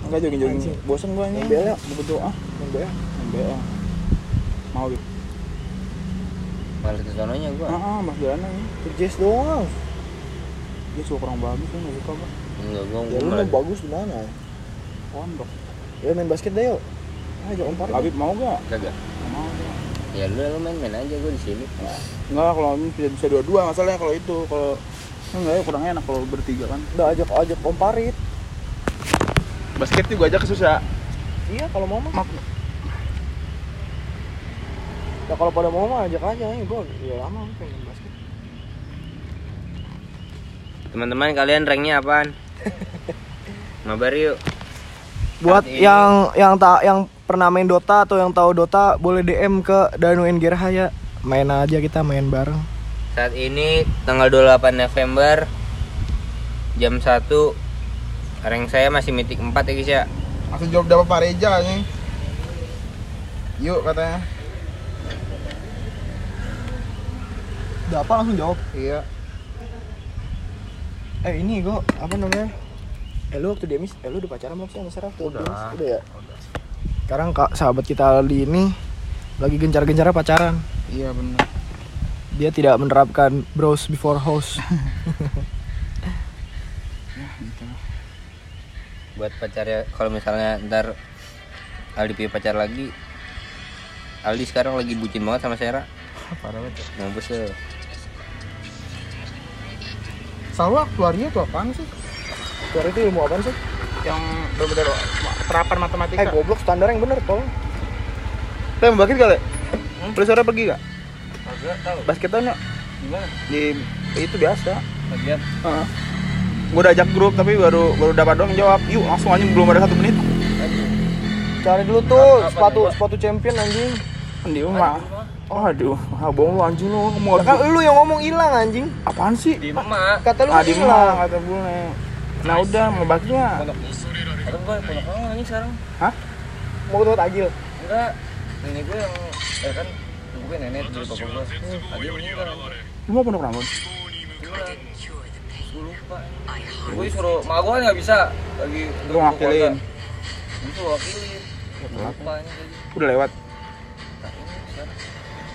Enggak 0.06 0.20
jogging-jogging. 0.26 0.62
Anjing. 0.62 0.78
Bosan 0.90 1.14
gua 1.14 1.26
nih. 1.30 1.42
Main 1.46 1.50
BL 1.50 1.66
ya? 1.70 1.76
Main 1.78 2.70
BL. 2.74 2.90
Main 2.90 3.30
BL. 3.30 3.60
Mau 4.74 4.86
gitu. 4.90 5.06
Males 6.80 7.02
ke 7.04 7.12
sononya 7.12 7.50
gue. 7.52 7.68
Ah, 7.68 7.76
ah, 7.76 8.00
Mas 8.00 8.18
Dana 8.24 8.48
nih. 8.48 8.66
Ke 8.88 8.90
Jazz 8.96 9.16
doang. 9.20 9.68
Dia 10.96 11.04
suka 11.06 11.28
kurang 11.28 11.40
bagus 11.44 11.68
kan 11.70 11.80
enggak 11.84 11.96
suka 12.02 12.12
gua. 12.16 12.30
Enggak, 12.60 12.84
gue 12.88 13.00
Ya 13.14 13.20
lu 13.20 13.30
mau 13.30 13.48
bagus 13.62 13.80
di 13.84 13.90
mana? 13.92 14.18
Pondok. 15.10 15.50
Ya 16.06 16.14
main 16.16 16.30
basket 16.30 16.54
deh 16.54 16.72
yuk. 16.72 16.82
Ayo 17.50 17.64
Om 17.72 17.76
Parah. 17.82 17.94
Habib 17.98 18.16
mau 18.16 18.32
gak? 18.38 18.60
Kagak. 18.70 18.96
Mau. 19.34 19.44
gua. 19.44 19.74
Ya 20.18 20.26
lu 20.26 20.42
lu 20.42 20.60
main-main 20.62 21.06
aja 21.06 21.16
gue 21.16 21.32
di 21.34 21.42
sini. 21.42 21.66
Enggak, 22.34 22.52
kalau 22.58 22.78
ini 22.78 22.90
bisa 22.98 23.10
bisa 23.14 23.26
dua-dua 23.30 23.70
masalahnya 23.70 24.00
kalau 24.02 24.14
itu 24.14 24.36
kalau 24.50 24.74
enggak 25.38 25.54
ya 25.54 25.62
kurang 25.62 25.84
enak 25.86 26.04
kalau 26.06 26.22
bertiga 26.26 26.66
kan. 26.66 26.82
Udah 26.98 27.06
ajak 27.14 27.28
ajak 27.30 27.60
Om 27.62 27.78
Parit. 27.78 28.16
Basket 29.78 30.06
juga 30.10 30.28
aja 30.28 30.42
susah. 30.44 30.82
Iya 31.50 31.66
kalau 31.72 31.86
mau 31.86 32.02
mah. 32.02 32.14
Mak 32.14 32.30
Ya 35.30 35.38
kalau 35.38 35.54
pada 35.54 35.70
mau 35.70 35.86
mah 35.86 36.10
ajak 36.10 36.22
aja. 36.26 36.46
Ya 36.58 36.66
gua 36.66 36.82
ya 37.06 37.16
lama 37.22 37.46
pengen 37.62 37.78
main 37.78 37.86
basket. 37.88 38.14
Teman-teman 40.90 41.38
kalian 41.38 41.70
ranknya 41.70 42.02
apaan? 42.02 42.34
Mabar 43.86 44.14
yuk. 44.18 44.42
Buat 45.40 45.64
ini- 45.64 45.80
yang 45.84 46.36
yang 46.36 46.54
tak 46.60 46.84
yang 46.84 47.08
pernah 47.24 47.48
main 47.48 47.64
Dota 47.64 48.04
atau 48.04 48.20
yang 48.20 48.36
tahu 48.36 48.52
Dota 48.52 49.00
boleh 49.00 49.24
DM 49.24 49.64
ke 49.64 49.96
Danu 49.96 50.28
Engerha 50.28 50.68
ya. 50.68 50.88
Main 51.24 51.48
aja 51.48 51.80
kita 51.80 52.04
main 52.04 52.28
bareng. 52.28 52.60
Saat 53.16 53.36
ini 53.36 53.88
tanggal 54.04 54.28
28 54.32 54.76
November 54.76 55.48
jam 56.80 57.00
1 57.00 57.56
rank 58.40 58.72
saya 58.72 58.88
masih 58.88 59.12
mitik 59.12 59.40
4 59.40 59.68
ya 59.68 59.74
guys 59.76 59.90
ya. 59.90 60.04
langsung 60.50 60.74
jawab 60.74 60.90
dapat 60.90 61.06
Pak 61.06 61.20
Reja 61.22 61.52
nih. 61.62 61.82
Yuk 63.62 63.86
katanya. 63.86 64.20
Udah 67.90 68.00
apa 68.02 68.14
langsung 68.18 68.38
jawab? 68.38 68.58
Iya. 68.74 69.00
Eh 71.22 71.36
ini 71.44 71.62
gua 71.62 71.84
apa 72.02 72.14
namanya? 72.18 72.50
Eh 73.30 73.38
lu 73.38 73.54
waktu 73.54 73.70
Demis, 73.70 73.94
eh 74.02 74.10
lu 74.10 74.18
udah 74.18 74.26
pacaran 74.26 74.58
belum 74.58 74.70
sih 74.74 74.82
sama 74.82 74.90
Sarah? 74.90 75.14
Waktu 75.14 75.22
Udah. 75.30 75.46
Demis? 75.46 75.62
Udah 75.78 75.86
ya? 75.86 76.02
Sekarang 77.06 77.30
kak 77.30 77.54
sahabat 77.54 77.86
kita 77.86 78.06
Aldi 78.22 78.50
ini 78.50 78.74
lagi 79.38 79.62
gencar-gencarnya 79.62 80.14
pacaran. 80.14 80.58
Iya 80.90 81.14
benar. 81.14 81.46
Dia 82.42 82.50
tidak 82.50 82.82
menerapkan 82.82 83.46
bros 83.54 83.86
before 83.86 84.18
house. 84.18 84.58
Buat 89.18 89.30
pacarnya 89.38 89.86
kalau 89.94 90.10
misalnya 90.10 90.58
ntar 90.66 90.98
Aldi 91.94 92.18
punya 92.18 92.34
pacar 92.34 92.56
lagi 92.58 92.90
Aldi 94.26 94.46
sekarang 94.50 94.74
lagi 94.74 94.98
bucin 94.98 95.22
banget 95.22 95.46
sama 95.46 95.54
Sera. 95.54 95.86
Parah 96.42 96.58
banget. 96.66 96.82
Mampus 96.98 97.30
lu. 97.30 97.46
Selalu 100.58 100.76
aktuaria 100.82 101.30
itu 101.30 101.40
apaan 101.40 101.70
sih? 101.78 101.99
Suara 102.70 102.88
itu 102.88 103.00
ilmu 103.02 103.20
apaan 103.22 103.42
sih? 103.42 103.56
Yang 104.00 104.22
benar-benar 104.54 104.88
terapan 105.44 105.78
matematika. 105.80 106.20
Eh 106.22 106.28
goblok 106.30 106.60
standar 106.60 106.88
yang 106.88 107.02
bener 107.02 107.18
tolong. 107.24 107.48
Kita 108.76 108.86
mau 108.90 109.00
basket 109.00 109.18
kali? 109.18 109.38
Lu 110.10 110.24
sore 110.24 110.42
pergi 110.42 110.64
gak? 110.70 110.80
Kagak 111.44 111.78
tahu. 111.84 112.00
Basketan 112.06 112.42
yuk. 112.46 112.58
Gimana? 113.00 113.28
Di 113.50 113.62
itu 114.16 114.36
biasa. 114.36 114.72
Bagian. 115.10 115.40
Heeh. 115.40 115.86
Gue 116.70 116.80
udah 116.80 116.94
ajak 116.94 117.10
grup 117.12 117.34
tapi 117.34 117.58
baru 117.58 117.98
baru 117.98 118.12
dapat 118.14 118.34
doang 118.38 118.54
jawab. 118.54 118.80
Yuk 118.88 119.04
langsung 119.04 119.32
aja 119.32 119.44
belum 119.44 119.68
ada 119.70 119.82
satu 119.84 119.96
menit. 119.96 120.16
Cari 121.60 121.84
dulu 121.84 122.00
tuh 122.02 122.16
Apa- 122.16 122.40
apa 122.40 122.50
sepatu 122.50 122.80
Pak? 122.82 122.92
sepatu 122.94 123.16
champion 123.18 123.56
anjing. 123.56 123.92
Di 124.46 124.62
rumah. 124.64 124.96
Aduh, 125.50 125.98
ah 126.16 126.30
bohong 126.30 126.56
lu 126.56 126.62
anjing 126.62 126.88
lu 126.88 127.10
mau 127.20 127.42
Kan 127.42 127.68
lu 127.68 127.82
yang 127.82 127.98
ngomong 127.98 128.22
hilang 128.22 128.54
anjing. 128.56 128.86
apaan 129.04 129.34
sih? 129.34 129.58
Di 129.58 129.74
emak. 129.74 130.22
Kata 130.24 130.46
lu 130.46 130.52
Ah 130.52 130.62
hilang. 130.62 131.16
kata 131.20 131.38
bule. 131.42 131.80
Nah 132.48 132.56
udah 132.64 132.86
mau. 132.94 133.06
Pondok. 133.06 133.78
Atau 134.48 134.60
gua 134.64 134.76
pondok 134.80 135.06
orang 135.12 135.36
ini 135.36 135.44
sekarang. 135.44 135.72
Hah? 136.00 136.14
Mau 136.90 136.98
ketemu 137.04 137.18
Tagil. 137.20 137.48
Enggak. 137.86 138.12
Nenek 138.60 138.84
gue 138.92 138.98
yang 139.00 139.14
eh 139.60 139.72
kan 139.72 139.88
gue 140.36 140.56
nenek 140.60 140.84
dari 140.92 141.06
bapak 141.08 141.28
gue. 141.32 141.44
Tadi 141.80 142.08
meninggal. 142.12 142.48
Lu 143.08 143.12
mau 143.16 143.24
pondok 143.24 143.42
rambut? 143.44 143.66
Gue 145.70 145.82
lupa. 145.86 146.18
Gue 146.90 147.04
disuruh, 147.06 147.40
mak 147.46 147.60
gue 147.62 147.76
nggak 147.78 147.98
bisa 148.00 148.34
lagi. 148.60 148.84
Gue 149.08 149.22
wakilin. 149.22 149.74
Gue 149.80 150.84
lupa 152.04 152.32
ini. 152.42 152.52
Udah 152.98 153.08
lewat. 153.16 153.30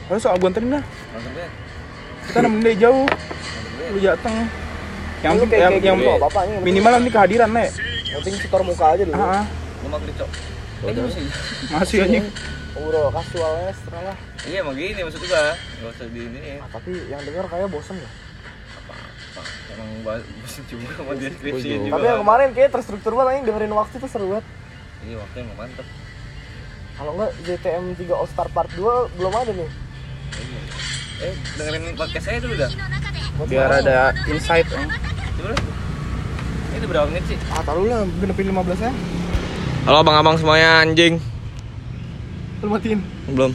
Lalu 0.09 0.21
soal 0.21 0.37
gue 0.37 0.49
anterin 0.49 0.81
dah. 0.81 0.85
Kita 2.25 2.39
nemenin 2.41 2.65
dari 2.65 2.77
jauh. 2.81 3.05
Lu 3.93 3.99
datang. 4.01 4.49
Yang 5.25 5.35
Lu 5.35 5.45
kayak- 5.47 5.57
yang, 5.57 5.73
kayak 5.73 5.85
yang 5.85 5.99
gitu, 5.99 6.13
bapaknya 6.21 6.53
yang 6.53 6.65
minimal 6.65 6.93
nanti 6.93 7.11
kehadiran 7.11 7.49
nek. 7.51 7.69
Yang 8.05 8.21
penting 8.21 8.35
setor 8.39 8.61
muka 8.63 8.85
aja 8.87 9.03
dulu. 9.03 9.17
Ah, 9.17 9.45
mau 9.83 9.99
kerja. 9.99 10.25
Masih. 10.85 11.27
masih 11.73 11.97
anjing. 12.05 12.27
Bro, 12.75 13.09
kasual 13.09 13.53
ekstra 13.67 13.99
lah. 14.03 14.17
Iya 14.45 14.61
emang 14.61 14.77
gini 14.77 15.01
maksud 15.01 15.23
gue. 15.23 15.31
Gak 15.33 15.89
usah 15.89 16.07
di 16.07 16.21
ini. 16.21 16.39
Ah, 16.59 16.69
tapi 16.69 16.91
yang 17.09 17.23
denger 17.25 17.47
kayak 17.49 17.69
bosen 17.73 17.97
ya. 17.97 18.11
Emang 19.73 19.89
bahas 20.05 20.23
juga 20.63 20.93
sama 20.93 21.13
deskripsi 21.17 21.67
juga. 21.81 21.93
Tapi 21.97 22.05
yang 22.05 22.21
kemarin 22.21 22.49
kayak 22.53 22.71
terstruktur 22.71 23.13
banget 23.15 23.31
anjing 23.33 23.45
dengerin 23.49 23.73
waktu 23.73 23.95
itu 23.97 24.07
seru 24.07 24.27
banget. 24.29 24.47
Iya 25.03 25.17
waktu 25.17 25.37
emang 25.41 25.57
mantep. 25.57 25.87
Kalau 26.95 27.11
enggak 27.17 27.31
JTM 27.43 27.85
3 27.97 28.13
All 28.13 28.29
Star 28.29 28.49
Part 28.53 28.71
2 28.71 28.85
belum 29.17 29.33
ada 29.33 29.51
nih. 29.51 29.71
Eh 31.21 31.35
dengerin 31.57 31.97
podcast 31.97 32.25
saya 32.27 32.39
dulu 32.39 32.55
dah. 32.55 32.71
Biar 33.45 33.71
ada 33.73 33.99
insight. 34.29 34.69
eh. 34.69 34.87
Coba. 35.35 35.53
Ini 36.75 36.87
berapa 36.87 37.07
menit 37.07 37.25
sih? 37.27 37.39
Ah, 37.49 37.63
taruh 37.63 37.87
lah 37.87 38.03
genepin 38.19 38.51
15 38.51 38.79
ya. 38.81 38.93
Halo 39.85 39.97
abang-abang 40.01 40.37
semuanya 40.39 40.81
anjing. 40.81 41.21
Lu 42.61 42.69
matiin. 42.69 43.01
Belum. 43.31 43.53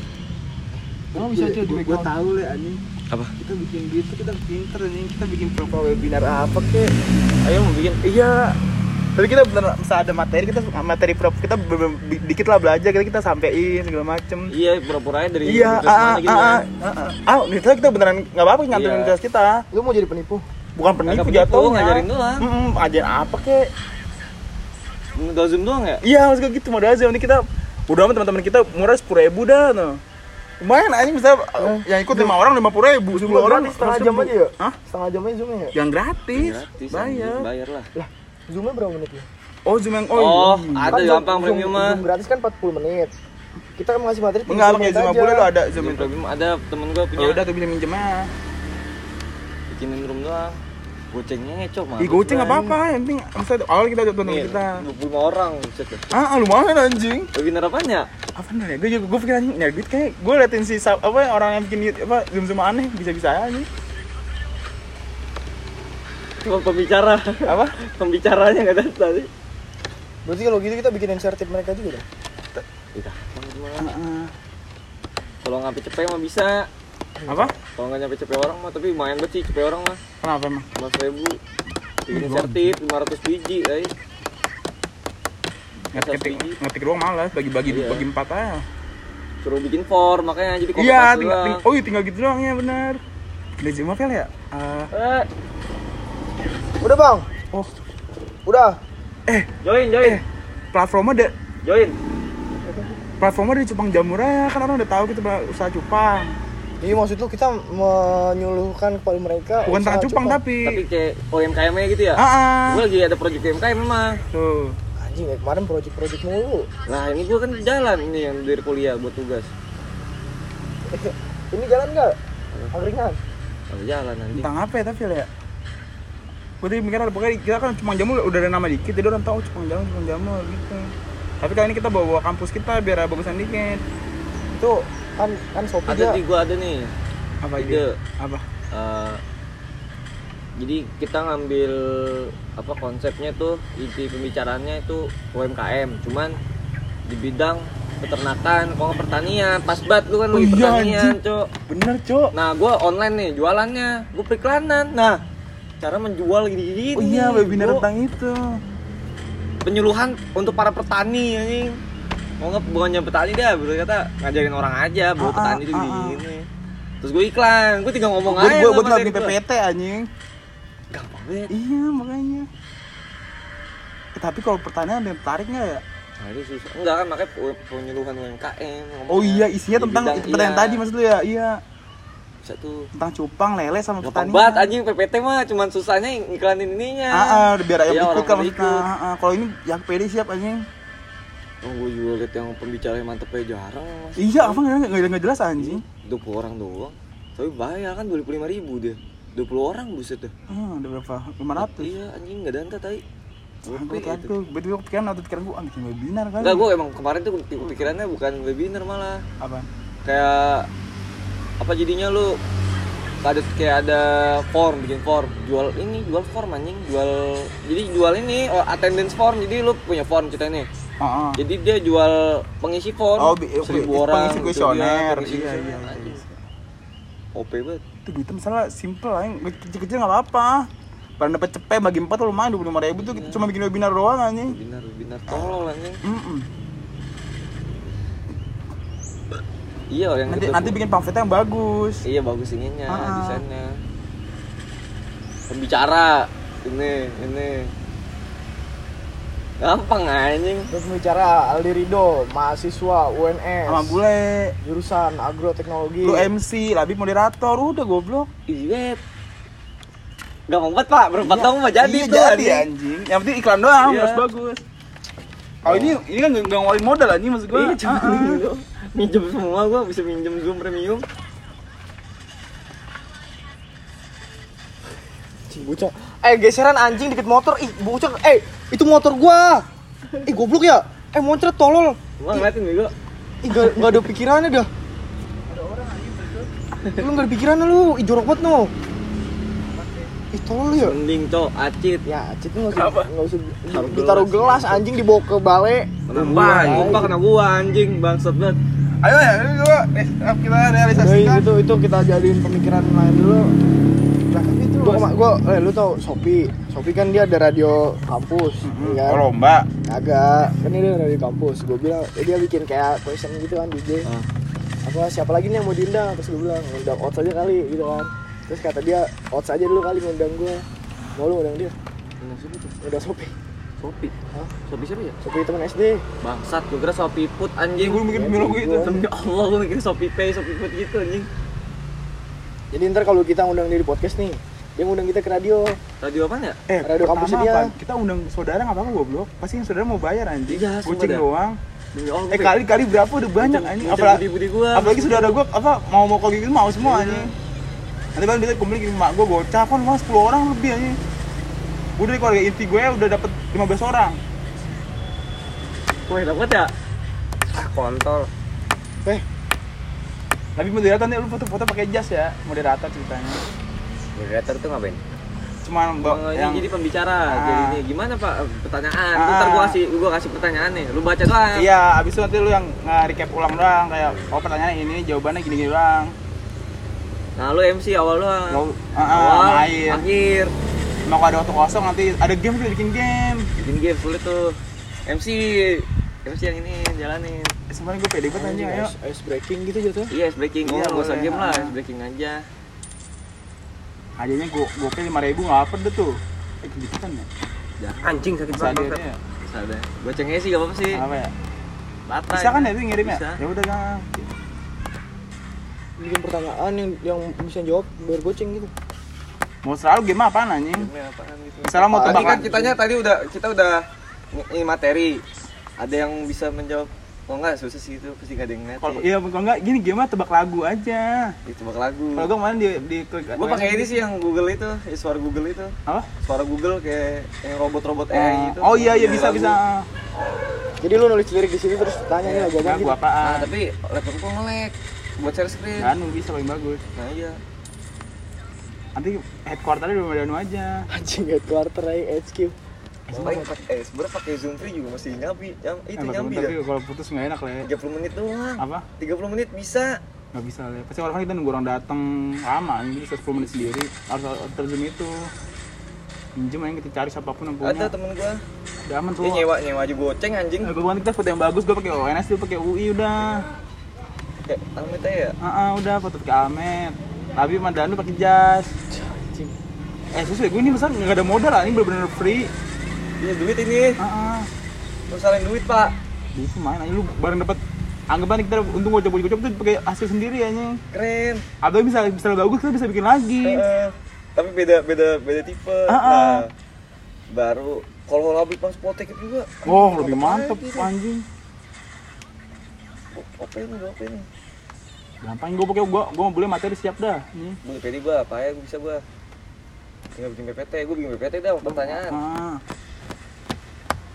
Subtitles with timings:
[1.10, 2.06] Emang bisa aja di Gue background.
[2.06, 2.76] tahu le anjing.
[3.10, 3.26] Apa?
[3.26, 5.06] Kita bikin gitu kita pinter anjing.
[5.10, 6.90] Kita bikin pro webinar apa kek?
[7.50, 7.94] Ayo mau bikin.
[8.06, 8.54] Iya.
[9.10, 11.60] Tapi kita bener bisa ada materi kita materi prop kita
[12.24, 14.48] dikit lah belajar kita kita sampein segala macem.
[14.48, 16.62] Iya pura-pura aja dari Iya, ah, mana ah, gitu ah, kan.
[16.80, 19.06] ah, ah, ah, nih kita beneran nggak apa-apa nganterin Iya.
[19.12, 19.44] kelas kita,
[19.76, 20.40] Lu mau jadi penipu?
[20.80, 21.72] Bukan penipu penipu, jatuhnya.
[21.78, 22.38] ngajarin doang.
[22.40, 23.68] Mm-mm, ngajarin apa kek?
[25.22, 25.98] Udah zoom doang ya?
[26.02, 27.04] Iya, harus kayak gitu modal aja.
[27.04, 27.44] Nanti kita
[27.86, 29.94] udah amat teman-teman kita murah sepuluh ribu dah tuh.
[30.60, 31.30] Lumayan aja bisa
[31.86, 34.48] yang ikut lima orang lima puluh ribu, sepuluh orang setengah jam aja ya?
[34.58, 34.74] Hah?
[34.84, 35.70] Setengah jam aja zoomnya ya?
[35.74, 36.90] Yang gratis, Gratis.
[36.90, 37.38] bayar.
[37.40, 37.84] Bayar lah.
[37.96, 38.08] Lah,
[38.48, 39.24] zoomnya berapa menit ya?
[39.62, 40.80] Oh, zoom yang oh, Oh, iya.
[40.82, 41.90] ada Zoom- gampang zoom- premium mah.
[41.90, 43.10] Zoom gratis kan 40 menit.
[43.76, 45.20] Kita kan ngasih materi 30 Enggak, pakai zoom aja.
[45.20, 47.20] boleh lo ada zoom premium ada temen gue punya.
[47.20, 48.08] Ya udah tuh bisa minjemnya.
[49.70, 50.54] Bikinin room doang.
[51.10, 51.98] Gocengnya ngecok mah.
[52.06, 54.66] Ih, goceng nggak apa-apa, yang penting misalnya awal kita ada teman kita.
[54.86, 56.00] 25 orang, buset dah.
[56.14, 57.20] Ah, lumayan anjing.
[57.34, 58.06] Webinar apanya?
[58.38, 58.78] Apa nih?
[58.78, 61.80] Gue juga gue pikir anjing nyari duit kayak gue liatin si apa orang yang bikin
[62.06, 63.66] apa zoom zoom aneh bisa-bisa aja nih.
[66.46, 67.18] Cuma pembicara.
[67.26, 67.66] Apa?
[67.98, 69.24] Pembicaranya nggak ada tadi.
[70.30, 72.06] Berarti kalau gitu kita bikin insertif mereka juga dong.
[73.02, 73.12] Iya.
[73.82, 74.24] Heeh.
[75.42, 76.70] Kalau nggak sampai cepet mah bisa.
[77.26, 77.46] Apa?
[77.50, 79.98] Kalau nggak nyampe cepet orang mah, tapi lumayan banget sih cepet orang mah.
[80.22, 80.64] Kenapa emang?
[80.78, 81.26] Mas ribu.
[82.02, 83.84] bikin sertif 500 biji ay.
[85.90, 87.86] Ngetik ngetik doang malas bagi-bagi Iya.
[87.88, 88.58] bagi empat aja.
[89.40, 92.52] Suruh bikin form makanya jadi kopi iya tinggal, ting- oh iya tinggal gitu doang ya
[92.54, 92.94] benar
[93.56, 94.26] Udah Zima Vel ya?
[94.52, 95.24] Eh, eh.
[96.80, 97.18] Udah bang,
[97.52, 97.66] oh.
[98.44, 98.72] Udah.
[99.62, 100.10] join join.
[100.10, 100.20] Eh
[100.70, 101.28] platformnya ada
[101.64, 101.90] join.
[103.16, 106.24] platformnya dari cupang jamur ya kan orang udah tahu kita usaha cupang
[106.80, 110.26] Iya maksud lu kita menyuluhkan kepada mereka bukan tangan cupang cupang.
[110.32, 112.68] tapi tapi kayak UMKM nya gitu ya ah ah.
[112.80, 114.72] gue lagi ada project UMKM memang tuh
[115.04, 116.64] Anjing ya kemarin project-project mulu.
[116.88, 119.44] nah ini gue kan jalan ini yang dari kuliah buat tugas
[121.50, 122.14] Ini jalan nggak?
[122.78, 123.14] Angkringan.
[123.70, 125.26] Kalau jalan nanti tentang apa ya tapi ya
[126.60, 129.40] gue tadi mikir pokoknya kita kan cupang jamur udah ada nama dikit jadi orang tahu
[129.48, 130.78] cupang jamur cupang jamur gitu
[131.40, 133.80] tapi kali ini kita bawa, bawa kampus kita biar bagusan dikit
[134.60, 134.84] Itu
[135.20, 136.78] kan kan Shopee ada dia nih gue ada nih.
[137.44, 137.84] Apa ide
[138.16, 138.40] apa?
[138.72, 139.14] Eh,
[140.64, 141.74] jadi kita ngambil
[142.56, 146.32] apa konsepnya tuh inti pembicaraannya itu UMKM cuman
[147.08, 147.60] di bidang
[148.00, 149.58] peternakan kalau nggak pertanian.
[149.68, 151.48] Pas banget lu kan Oh lagi iya, pertanian cok.
[151.68, 152.30] Bener cok.
[152.32, 153.90] Nah gue online nih jualannya.
[154.16, 154.86] Gue periklanan.
[154.96, 155.16] Nah
[155.80, 158.34] cara menjual gini gini oh iya webinar tentang itu.
[159.60, 161.89] Penyuluhan untuk para petani anjing
[162.40, 165.72] mau nggak bukannya petani dah berarti kata ngajarin orang aja bahwa Ah, petani ah, itu
[165.72, 166.38] ah, gini gini
[167.00, 169.22] terus gue iklan gue tinggal ngomong aja gue bikin gua.
[169.22, 170.00] PPT anjing
[170.90, 172.44] gampang banget iya makanya
[174.10, 175.82] Eh, tapi kalau pertanyaan ada yang tertarik nggak ya
[176.20, 176.68] Nah, itu susah.
[176.76, 177.30] Enggak kan makanya
[177.64, 178.84] penyuluhan UMKM.
[179.08, 180.60] oh iya isinya tentang pertanyaan iya.
[180.60, 181.50] tadi maksud lu ya iya
[182.38, 182.84] Bisa tuh.
[182.90, 187.08] tentang cupang lele sama Gampang pertanian banget anjing PPT mah cuman susahnya iklanin ininya.
[187.08, 188.82] ah, biar ayam Iya, ikut kan pada maksudnya ikut.
[188.82, 189.14] Ah, ah.
[189.16, 190.60] kalau ini yang pede siap anjing
[191.60, 193.84] Oh, gue juga liat yang pembicaranya mantep aja jarang.
[193.84, 194.16] Mas.
[194.16, 196.94] iya apa nggak nggak nggak jelas anjing 20 orang doang.
[197.36, 198.96] Tapi bayar kan 25 ribu dia.
[199.36, 200.32] 20 orang buset dah.
[200.48, 203.00] ah ada berapa lima ratus Iya anjing enggak danta tai.
[203.60, 204.36] gue kan itu.
[204.48, 208.08] gue pikiran atau pikiran gue ah bikin webinar kan Enggak, gue emang kemarin tuh pikirannya
[208.08, 209.20] bukan webinar malah.
[209.44, 209.60] apa
[210.08, 210.72] Kayak
[211.60, 212.40] apa jadinya lu
[213.20, 214.02] ada kayak ada
[214.56, 217.36] form bikin form jual ini jual form anjing jual
[217.68, 220.48] jadi jual ini oh, attendance form jadi lu punya form kita
[221.00, 221.30] nih ah ah.
[221.34, 222.14] jadi dia jual
[222.60, 225.16] pengisi form Oh, bi- seribu orang pengisi gitu, kuesioner.
[225.18, 226.16] pengisi Iya, iya, iya.
[227.32, 229.24] OP banget itu duitnya misalnya simple lah
[229.62, 230.50] kecil-kecil nggak apa-apa
[231.16, 233.90] Pada dapat cepet bagi empat lumayan dua puluh lima ribu tuh kita cuma bikin webinar
[233.90, 234.52] doang anjing.
[234.52, 236.38] webinar webinar tolol anjing Mm-mm.
[239.90, 240.54] iya yang Nanti gitu.
[240.54, 241.96] nanti bikin pamfletnya yang bagus.
[242.04, 243.00] iya bagus ininya Ah.
[243.20, 243.66] desainnya
[245.46, 246.30] pembicara
[246.64, 247.48] ini ini
[249.60, 254.24] gampang anjing Terus bicara Aldi Rido, mahasiswa UNS, Sama bule,
[254.64, 256.02] jurusan agroteknologi.
[256.02, 258.28] lu MC, Labib moderator, udah goblok.
[258.46, 258.96] iya
[260.50, 262.58] gampang banget pak berempat Iya, dong mah jadi iya, tuh jadi anjing.
[262.66, 263.00] anjing.
[263.06, 264.00] Yang penting iklan doang, Iya.
[264.02, 264.58] harus bagus.
[265.60, 267.60] Kalau ini ini kan nggak ngeluarin modal anjing maksud gua.
[267.60, 268.58] Iya, cuma Ah, ah.
[268.90, 271.00] minjem semua gua bisa minjem Zoom premium.
[275.50, 275.92] Cing, bocah.
[276.20, 277.56] Eh geseran anjing dikit motor.
[277.64, 278.12] Ih, bocah.
[278.28, 279.64] Eh, itu motor gua.
[280.28, 280.84] Ih, goblok ya.
[281.16, 281.96] Eh, moncret tolol.
[282.20, 282.88] Gua ngeliatin bego.
[283.40, 284.68] Ih, gak, gak ada pikirannya dah.
[287.00, 287.96] Lu gak ada pikirannya lu.
[287.96, 288.68] Ih, jorok banget no.
[290.36, 290.92] Ih, tolol ya.
[290.92, 292.00] Mending cok acit.
[292.04, 293.40] Ya, Cit nggak usah, nggak usah
[293.96, 295.88] ditaruh gelas anjing dibawa ke balai.
[296.06, 296.22] Kena
[296.92, 298.60] gua, kena gua anjing bangsat banget.
[299.00, 299.32] Ayo ya,
[299.96, 301.40] eh, kita Jadi realisasikan.
[301.40, 303.42] itu itu kita jadiin pemikiran lain dulu.
[304.80, 306.48] Gua, kema- gua eh, lu tau Shopee.
[306.72, 308.56] Shopee kan dia ada radio kampus,
[308.96, 309.12] ya kan?
[309.12, 309.56] Oh, lomba.
[309.88, 311.68] Agak, kan ini radio kampus.
[311.68, 314.02] Gue bilang, eh, dia bikin kayak question gitu kan DJ.
[314.08, 314.24] Ah.
[314.88, 316.16] Apa siapa lagi nih yang mau diundang?
[316.16, 318.06] Terus gue bilang, undang Ots aja kali gitu kan.
[318.48, 320.56] Terus kata dia, Ots aja dulu kali ngundang gue.
[321.16, 321.72] Mau lu ngundang dia?
[322.18, 322.70] Ini siapa tuh?
[322.80, 323.30] Ngundang Shopee.
[323.80, 324.12] Sopi.
[324.36, 324.48] Hah?
[324.68, 325.14] Sopi siapa ya?
[325.24, 325.84] Shopee teman SD.
[326.20, 327.88] Bangsat, gua kira Sopi Put anjing.
[327.88, 328.76] Gue mikir demi logo itu.
[328.76, 331.24] Demi Allah gua mikir Sopi Pay, Sopi Put gitu anjing.
[332.70, 334.30] Jadi ntar kalau kita ngundang dia di podcast nih,
[334.80, 335.68] dia ngundang kita ke radio.
[336.00, 336.56] Radio apaan ya?
[336.72, 337.52] Eh, Radio pertama kampusnya dia.
[337.52, 337.62] apa?
[337.76, 339.28] Kita undang saudara nggak apa-apa goblok.
[339.36, 340.56] Pasti yang saudara mau bayar anjing.
[340.56, 341.60] Iya, Kucing doang.
[341.90, 342.32] Allah.
[342.32, 343.90] Eh kali kali berapa udah banyak anjing.
[343.92, 344.80] Apalagi budi gua.
[344.80, 347.28] apalagi saudara gua apa mau mau kalau gitu mau semua anjing.
[348.16, 350.96] Nanti bang dia kumpulin ke mak gua gocap kan mas 10 orang lebih anjing.
[352.00, 354.12] Udah dari keluarga inti gue udah dapet 15 orang.
[356.08, 356.66] Wah, dapat ya?
[357.52, 358.24] ah kontol
[359.04, 359.20] Eh,
[360.56, 363.28] Tapi moderator nih lu foto-foto pakai jas ya, moderator ceritanya.
[364.20, 364.96] Moderator tuh ngapain
[365.60, 367.18] Cuma Oh, mbak ini yang jadi pembicara.
[367.30, 367.46] Ah.
[367.46, 369.16] Jadi ini gimana Pak pertanyaan?
[369.22, 369.38] Ah.
[369.38, 370.86] Ntar gua kasih gua kasih pertanyaan nih.
[370.90, 371.62] Lu baca doang.
[371.62, 375.70] Iya, abis itu nanti lu yang nge-recap ulang doang kayak oh pertanyaannya ini, jawabannya gini-gini
[375.70, 376.10] doang.
[377.38, 378.74] Nah, lu MC awal doang.
[378.98, 379.94] Ah, ah, awal, main.
[379.94, 380.46] akhir.
[381.06, 384.54] mau ada waktu kosong nanti ada game kita bikin game bikin game sulit tuh
[385.10, 385.26] MC
[386.22, 390.06] MC yang ini jalanin Eh, sebenarnya gue pede banget ayo ice, ice breaking gitu jatuh
[390.14, 391.66] iya ice breaking Iya, iya nggak usah game lah Ah.
[391.66, 392.46] ice breaking aja
[394.20, 396.12] hadiahnya gue gue lima ribu nggak apa deh tuh.
[396.60, 397.26] Eh gitu kan ya?
[398.04, 398.92] Anjing sakit banget.
[399.00, 399.16] ya?
[399.50, 399.66] bisa
[400.06, 400.94] gocengnya sih gak apa-apa sih.
[400.94, 401.30] Apa ya?
[402.10, 403.32] Lata bisa kan ya itu ngirimnya Bisa.
[403.38, 403.98] ya udah kan
[406.00, 408.68] bikin pertanyaan yang yang bisa jawab bayar goceng gitu.
[409.68, 411.60] Mau selalu game Game-nya apaan gitu.
[411.68, 413.72] Misalnya mau tadi tebak kan kitanya tadi udah kita udah
[414.56, 415.10] ini materi.
[415.80, 416.88] Ada yang bisa menjawab
[417.30, 420.02] kalau enggak susah sih itu pasti gak ada yang kalau iya kalau enggak gini game
[420.02, 421.30] mah tebak lagu aja.
[421.46, 422.18] Itu bak lagu.
[422.18, 425.22] Kalau gue kemarin di di klik gue pakai ini sih yang Google itu ya, suara
[425.22, 425.62] Google itu.
[425.86, 426.02] Apa?
[426.26, 428.60] Suara Google kayak yang robot-robot AI itu.
[428.66, 429.38] Oh iya iya bisa Lagu.
[429.38, 429.54] bisa.
[430.82, 432.90] Jadi lu nulis lirik di sini terus tanya nih nah, jawaban gue gitu.
[432.90, 434.72] nah apaan tapi laptop gua nge-lag
[435.22, 435.82] buat share screen.
[435.86, 436.82] Kan bisa paling bagus.
[436.98, 437.32] Nah iya.
[438.98, 439.10] Nanti
[439.46, 440.66] headquarternya di Medan aja.
[440.90, 442.50] Anjing headquarter aja HQ
[443.10, 446.56] Sebenernya pakai eh sebenarnya pakai zoom free juga masih nyambi nyam, itu Eh, nyambi tapi
[446.64, 447.64] kalau putus nggak enak lah ya.
[447.76, 448.56] 30 menit doang.
[448.58, 448.78] Apa?
[449.02, 449.86] 30 menit bisa.
[450.30, 450.84] Nggak bisa lah ya.
[450.86, 452.02] pasti kan kita nunggu orang datang
[452.38, 453.84] lama ini bisa 10 menit sendiri.
[454.08, 455.10] Harus terjun itu.
[456.30, 457.74] Pinjem aja kita cari siapa pun yang punya.
[457.74, 458.34] Ada temen gua.
[458.90, 460.62] Udah aman tuh dia nyewa nyewa aja goceng anjing.
[460.66, 463.42] Eh, gue kita foto yang bagus gue pakai ONS dia pakai UI udah.
[464.50, 465.32] Kayak amit aja ya?
[465.42, 466.94] Ah ah, udah foto pakai Amet
[467.34, 468.66] tapi sama Danu pakai jas.
[470.10, 471.62] Eh susah gue ini besar nggak ada modal lah.
[471.66, 472.50] Ini bener-bener free
[473.20, 473.82] iya duit ini.
[474.00, 474.40] Ah ah.
[475.10, 475.90] lu salin duit pak.
[476.36, 476.92] Bisa main aja.
[476.92, 477.58] Lu bareng dapat
[478.10, 480.76] anggapan kita untung gocap gocap tuh pakai hasil sendiri aja.
[480.96, 481.36] Keren.
[481.60, 483.44] Atau bisa bisa bagus kita bisa bikin lagi.
[483.56, 483.88] Heeh.
[484.30, 485.80] tapi beda beda beda tipe.
[485.90, 486.06] Ah, ah.
[486.08, 486.40] nah
[487.36, 489.44] baru kalau lagi pas potek juga.
[489.68, 491.20] Oh lebih mantep anjing.
[493.40, 494.22] Apa ini apa ini
[495.20, 497.20] gampang gue pakai gue gue mau beli materi siap dah.
[497.36, 497.52] Ini.
[497.68, 499.04] Gue pede gua apa ya gue bisa gua?
[500.16, 502.12] Tinggal bikin PPT gue bikin PPT dah pertanyaan.
[502.16, 502.56] Ah.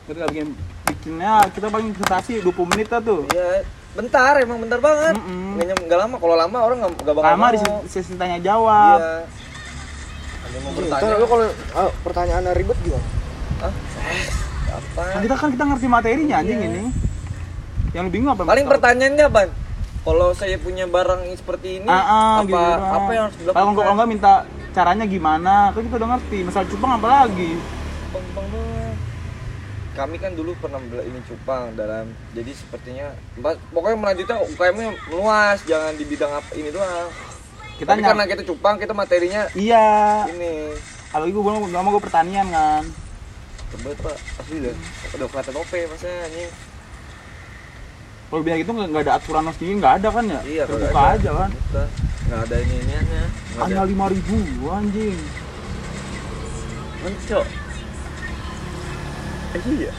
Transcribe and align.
Kita 0.05 0.17
nggak 0.19 0.31
bikin 0.31 0.49
bikinnya 0.85 1.33
kita 1.51 1.67
paling 1.67 1.89
presentasi 1.91 2.33
20 2.41 2.71
menit 2.71 2.89
lah 2.89 3.01
tuh 3.01 3.21
iya 3.29 3.65
bentar 3.95 4.35
emang 4.37 4.59
bentar 4.59 4.79
banget 4.79 5.15
Mm-mm. 5.15 5.55
nggak 5.55 5.67
nyam- 5.67 5.85
nggak 5.87 5.99
lama 5.99 6.15
kalau 6.19 6.35
lama 6.35 6.59
orang 6.61 6.79
nggak 6.79 6.93
nggak 6.99 7.15
bakal 7.15 7.31
lama 7.31 7.47
di 7.47 7.59
mau. 7.59 7.65
sesi- 7.83 8.03
sesi 8.03 8.13
tanya 8.15 8.39
jawab 8.39 8.99
iya 8.99 9.13
ada 10.45 10.57
mau 10.57 10.69
Anjing, 10.69 10.77
bertanya 10.83 11.15
lu 11.15 11.27
kalau 11.27 11.45
ah, 11.73 11.91
pertanyaannya 12.01 12.53
ribet 12.53 12.79
gimana 12.81 13.07
Hah? 13.57 13.73
apa 14.75 15.03
Kan 15.07 15.21
kita 15.23 15.35
kan 15.37 15.49
kita 15.51 15.65
ngerti 15.65 15.87
materinya 15.89 16.37
anjing 16.37 16.59
Iya. 16.59 16.69
ini 16.69 16.85
yang 17.93 18.07
bingung 18.09 18.31
apa 18.31 18.43
paling 18.45 18.67
pertanyaannya 18.67 19.25
apa 19.25 19.41
kalau 20.05 20.29
saya 20.33 20.59
punya 20.59 20.85
barang 20.85 21.23
seperti 21.33 21.81
ini 21.81 21.89
ah, 21.89 21.97
ah, 21.97 22.33
apa 22.37 22.45
gitu 22.45 22.59
doang. 22.59 22.93
apa 22.93 23.11
yang 23.11 23.23
harus 23.25 23.37
dilakukan 23.39 23.57
kalau 23.57 23.71
nggak 23.73 23.95
nggak 23.95 24.09
minta 24.11 24.33
caranya 24.71 25.05
gimana 25.07 25.55
kan 25.71 25.81
kita 25.81 25.97
udah 25.97 26.09
ngerti 26.13 26.39
masalah 26.43 26.67
cupang 26.67 26.93
apa 26.93 27.07
lagi 27.09 27.51
Gampang 28.11 28.47
banget. 28.47 28.97
Kami 29.95 30.19
kan 30.19 30.35
dulu 30.35 30.59
pernah 30.59 30.83
bela 30.83 31.07
ini 31.07 31.23
cupang 31.23 31.71
dalam 31.79 32.11
jadi 32.35 32.51
sepertinya 32.51 33.15
pokoknya 33.71 33.95
melanjutnya 33.95 34.37
UKM-nya 34.43 34.91
meluas 35.07 35.63
jangan 35.71 35.95
di 35.95 36.03
bidang 36.03 36.35
apa 36.35 36.51
ini 36.59 36.75
doang. 36.75 37.11
kita 37.79 37.91
Tapi 37.95 38.03
karena 38.03 38.25
kita 38.27 38.43
cupang 38.43 38.75
kita 38.83 38.91
materinya 38.91 39.47
iya. 39.55 40.27
ini. 40.35 40.75
Apalagi 41.15 41.31
gue 41.31 41.43
bilang 41.47 41.63
nggak 41.63 41.83
mau 41.87 41.95
gue 41.95 42.03
pertanian 42.03 42.47
kan? 42.51 42.83
Tebet 43.71 43.99
pak. 44.03 44.19
Asli 44.43 44.67
deh 44.67 44.75
udah 45.15 45.27
kelihatan 45.31 45.55
OP 45.63 45.73
masnya 45.87 46.15
anjing? 46.27 46.51
Kalau 48.35 48.43
biar 48.43 48.57
gitu 48.59 48.71
nggak 48.75 49.03
ada 49.07 49.15
aturan 49.15 49.47
sendiri 49.55 49.79
nggak 49.79 49.95
ada 50.03 50.09
kan 50.11 50.25
ya? 50.27 50.41
Iya 50.43 50.63
kalau 50.67 50.79
terbuka 50.83 51.03
ada. 51.07 51.15
aja 51.15 51.31
kan? 51.39 51.51
Nggak 52.27 52.41
ada 52.51 52.57
ini 52.67 52.75
iniannya 52.83 53.25
hanya 53.63 53.83
lima 53.87 54.07
ribu 54.11 54.39
anjing. 54.75 55.19
Mencok 57.07 57.47
iya 59.63 59.93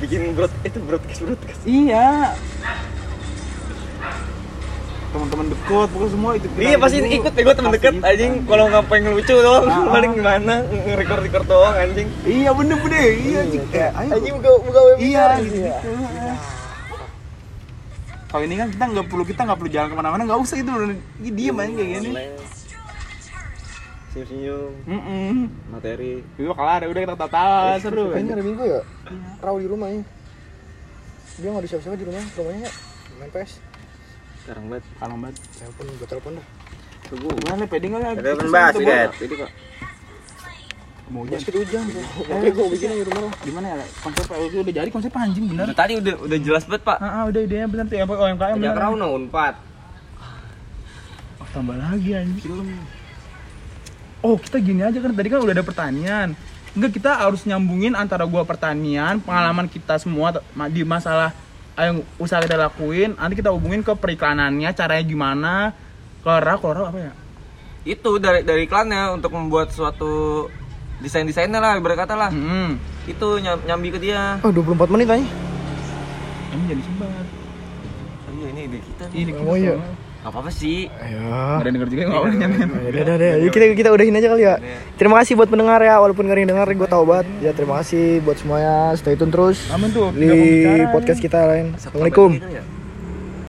bikin 0.00 0.32
broad 0.32 0.52
itu 0.64 0.78
broadcast 0.80 1.20
broadcast. 1.20 1.60
Iya. 1.68 2.32
Teman-teman 5.10 5.46
dekat 5.50 5.88
pokoknya 5.90 6.10
semua 6.14 6.30
itu 6.38 6.46
Iya 6.54 6.76
pasti 6.78 6.98
dulu. 7.02 7.16
ikut 7.20 7.32
ya 7.34 7.42
gue 7.42 7.54
deket 7.58 7.94
ikut, 7.98 8.06
anjing. 8.06 8.32
Kalau 8.46 8.64
ngapain 8.70 9.00
ngelucu 9.02 9.34
doang 9.42 9.64
Ah, 9.66 9.74
ah. 9.76 9.90
paling 9.90 10.12
gimana? 10.16 10.54
Nge-record 10.70 11.20
record 11.26 11.46
doang 11.50 11.74
anjing. 11.76 12.08
Iya 12.24 12.50
bener 12.54 12.76
bener. 12.80 13.02
Iya 13.12 13.38
anjing. 13.44 13.64
kayak 13.68 13.92
ayo. 13.98 14.10
Anjing 14.16 14.34
buka 14.38 14.50
buka 14.64 14.80
webinar 14.88 15.02
iya 15.04 15.24
gitu 15.42 15.56
gitu, 15.60 15.66
ya 15.68 15.78
kalau 18.30 18.46
ini 18.46 18.54
kan 18.62 18.70
kita 18.70 18.84
nggak 18.94 19.06
perlu 19.10 19.24
kita 19.26 19.40
nggak 19.42 19.58
perlu 19.58 19.70
jalan 19.74 19.88
ke 19.90 19.96
mana-mana 19.98 20.22
nggak 20.22 20.38
usah 20.38 20.56
itu 20.62 20.70
udah 20.70 20.94
diem 21.18 21.56
aja 21.58 21.72
kayak 21.74 21.90
gini 21.98 22.10
senyum 24.10 24.26
senyum 24.26 24.72
Mm 24.86 25.38
materi 25.70 26.22
itu 26.36 26.48
bakal 26.50 26.66
ada 26.66 26.86
udah 26.90 27.00
kita 27.06 27.28
tawa 27.30 27.78
seru. 27.78 28.10
kayaknya 28.10 28.32
hari 28.34 28.42
minggu 28.42 28.64
ya? 28.66 28.80
Raw 29.38 29.56
di 29.56 29.68
rumah 29.70 29.88
ya 29.90 30.02
dia 31.40 31.48
nggak 31.48 31.62
ada 31.62 31.68
siapa-siapa 31.70 31.96
di 31.96 32.06
rumah 32.10 32.24
rumahnya 32.36 32.58
nggak? 32.66 32.74
Main 33.16 33.30
PS 33.32 33.52
sekarang 34.40 34.64
banget. 34.72 34.84
Kalau 34.96 35.16
banget. 35.20 35.36
Telepon 35.56 35.84
gue 35.86 36.08
telepon 36.08 36.32
dah. 36.40 36.46
Tunggu 37.06 37.28
gimana 37.38 37.62
pede 37.68 37.86
nggak? 37.86 38.00
Ya 38.02 38.10
Ada 38.16 38.30
open 38.34 38.48
basket. 38.50 39.08
ini 39.20 39.34
kok. 39.36 39.50
Mau 41.10 41.20
hujan 41.26 41.38
basket 41.42 41.54
hujan 41.58 41.84
tapi 42.30 42.46
gue 42.54 42.66
bikin 42.70 42.88
di 42.94 43.04
rumah. 43.06 43.22
lah 43.26 43.34
gimana 43.42 43.66
ya? 43.74 43.86
Konsepnya 44.02 44.36
itu 44.46 44.56
udah 44.62 44.74
jadi 44.74 44.90
konsep 44.90 45.12
anjing 45.14 45.44
bener. 45.50 45.66
Tadi 45.74 45.92
udah 46.02 46.14
udah 46.26 46.38
jelas 46.42 46.62
banget 46.66 46.82
pak. 46.86 46.98
Ah 46.98 47.06
ah, 47.06 47.22
udah 47.30 47.40
idenya 47.42 47.66
bener 47.66 47.84
tuh 47.86 47.96
yang 47.98 48.08
OMKM 48.10 48.42
Ajak 48.42 48.58
bener. 48.58 48.74
Rauno 48.74 49.06
Unpad. 49.18 49.54
Oh, 51.40 51.48
tambah 51.54 51.76
lagi 51.78 52.10
anjing 52.14 52.58
oh 54.20 54.36
kita 54.36 54.56
gini 54.58 54.80
aja 54.80 54.96
kan 54.96 55.10
tadi 55.10 55.28
kan 55.28 55.40
udah 55.40 55.52
ada 55.52 55.62
pertanian. 55.62 56.28
Enggak 56.70 56.92
kita 56.94 57.10
harus 57.18 57.42
nyambungin 57.42 57.92
antara 57.92 58.22
gua 58.22 58.42
pertanian 58.42 59.18
pengalaman 59.18 59.66
kita 59.66 59.98
semua 59.98 60.30
di 60.70 60.82
masalah 60.82 61.34
eh, 61.74 61.84
yang 61.84 61.98
usaha 62.16 62.38
kita 62.38 62.54
lakuin 62.56 63.16
nanti 63.16 63.34
kita 63.34 63.50
hubungin 63.50 63.82
ke 63.82 63.90
periklanannya 63.90 64.70
caranya 64.70 65.02
gimana. 65.02 65.54
Ke 66.20 66.30
raw 66.30 66.56
ke 66.56 66.68
raw 66.68 66.84
apa 66.86 66.98
ya? 67.00 67.12
Itu 67.82 68.16
dari 68.16 68.44
dari 68.44 68.64
iklannya 68.64 69.10
untuk 69.10 69.32
membuat 69.32 69.72
suatu 69.72 70.46
desain 71.00 71.24
desainnya 71.24 71.58
lah 71.58 71.74
berkata 71.80 72.12
lah. 72.12 72.28
Hmm. 72.28 72.76
Itu 73.04 73.40
nyam- 73.40 73.64
nyambi 73.64 73.88
ke 73.88 73.98
dia. 73.98 74.36
Oh 74.40 74.52
24 74.52 74.92
menit 74.92 75.08
aja? 75.08 75.24
Ini 76.50 76.64
jadi 76.68 76.82
sebar. 76.82 77.24
Iya 78.30 78.46
ini 78.48 78.60
ide 78.62 78.78
kita. 78.78 79.04
Ini 79.10 79.30
Oh, 79.42 79.56
iya. 79.56 79.74
Apa 80.20 80.36
apa 80.36 80.50
sih 80.52 80.92
ayo 81.00 81.16
nggak 81.24 81.64
ada 81.64 81.70
denger 81.72 81.88
juga 81.88 82.02
nggak 82.04 82.20
apa 82.20 82.28
nyanyiin 82.28 82.70
Ya 82.70 82.88
udah, 82.92 83.02
udah, 83.02 83.14
udah. 83.16 83.32
Yuk 83.40 83.52
kita 83.56 83.64
kita 83.72 83.88
udahin 83.88 84.18
aja 84.20 84.28
kali 84.28 84.42
ya. 84.44 84.54
Terima 85.00 85.16
kasih 85.24 85.32
buat 85.32 85.48
pendengar 85.48 85.80
ya, 85.80 85.96
walaupun 85.96 86.28
gak 86.28 86.36
ada 86.36 86.40
yang 86.44 86.50
denger, 86.52 86.68
gue 86.76 86.88
tau 86.92 87.04
banget. 87.08 87.26
Ya 87.40 87.50
terima 87.56 87.80
kasih 87.80 88.20
buat 88.20 88.36
semuanya. 88.36 88.92
Stay 89.00 89.16
tune 89.16 89.32
terus 89.32 89.64
aman 89.72 89.88
tuh 89.88 90.12
di 90.12 90.28
tidak 90.28 90.36
mau 90.36 90.44
bicara, 90.44 90.92
podcast 90.92 91.20
kita 91.24 91.38
lain. 91.48 91.66
Assalamualaikum. 91.72 92.30
Gitu 92.36 92.52
ya? 92.52 92.79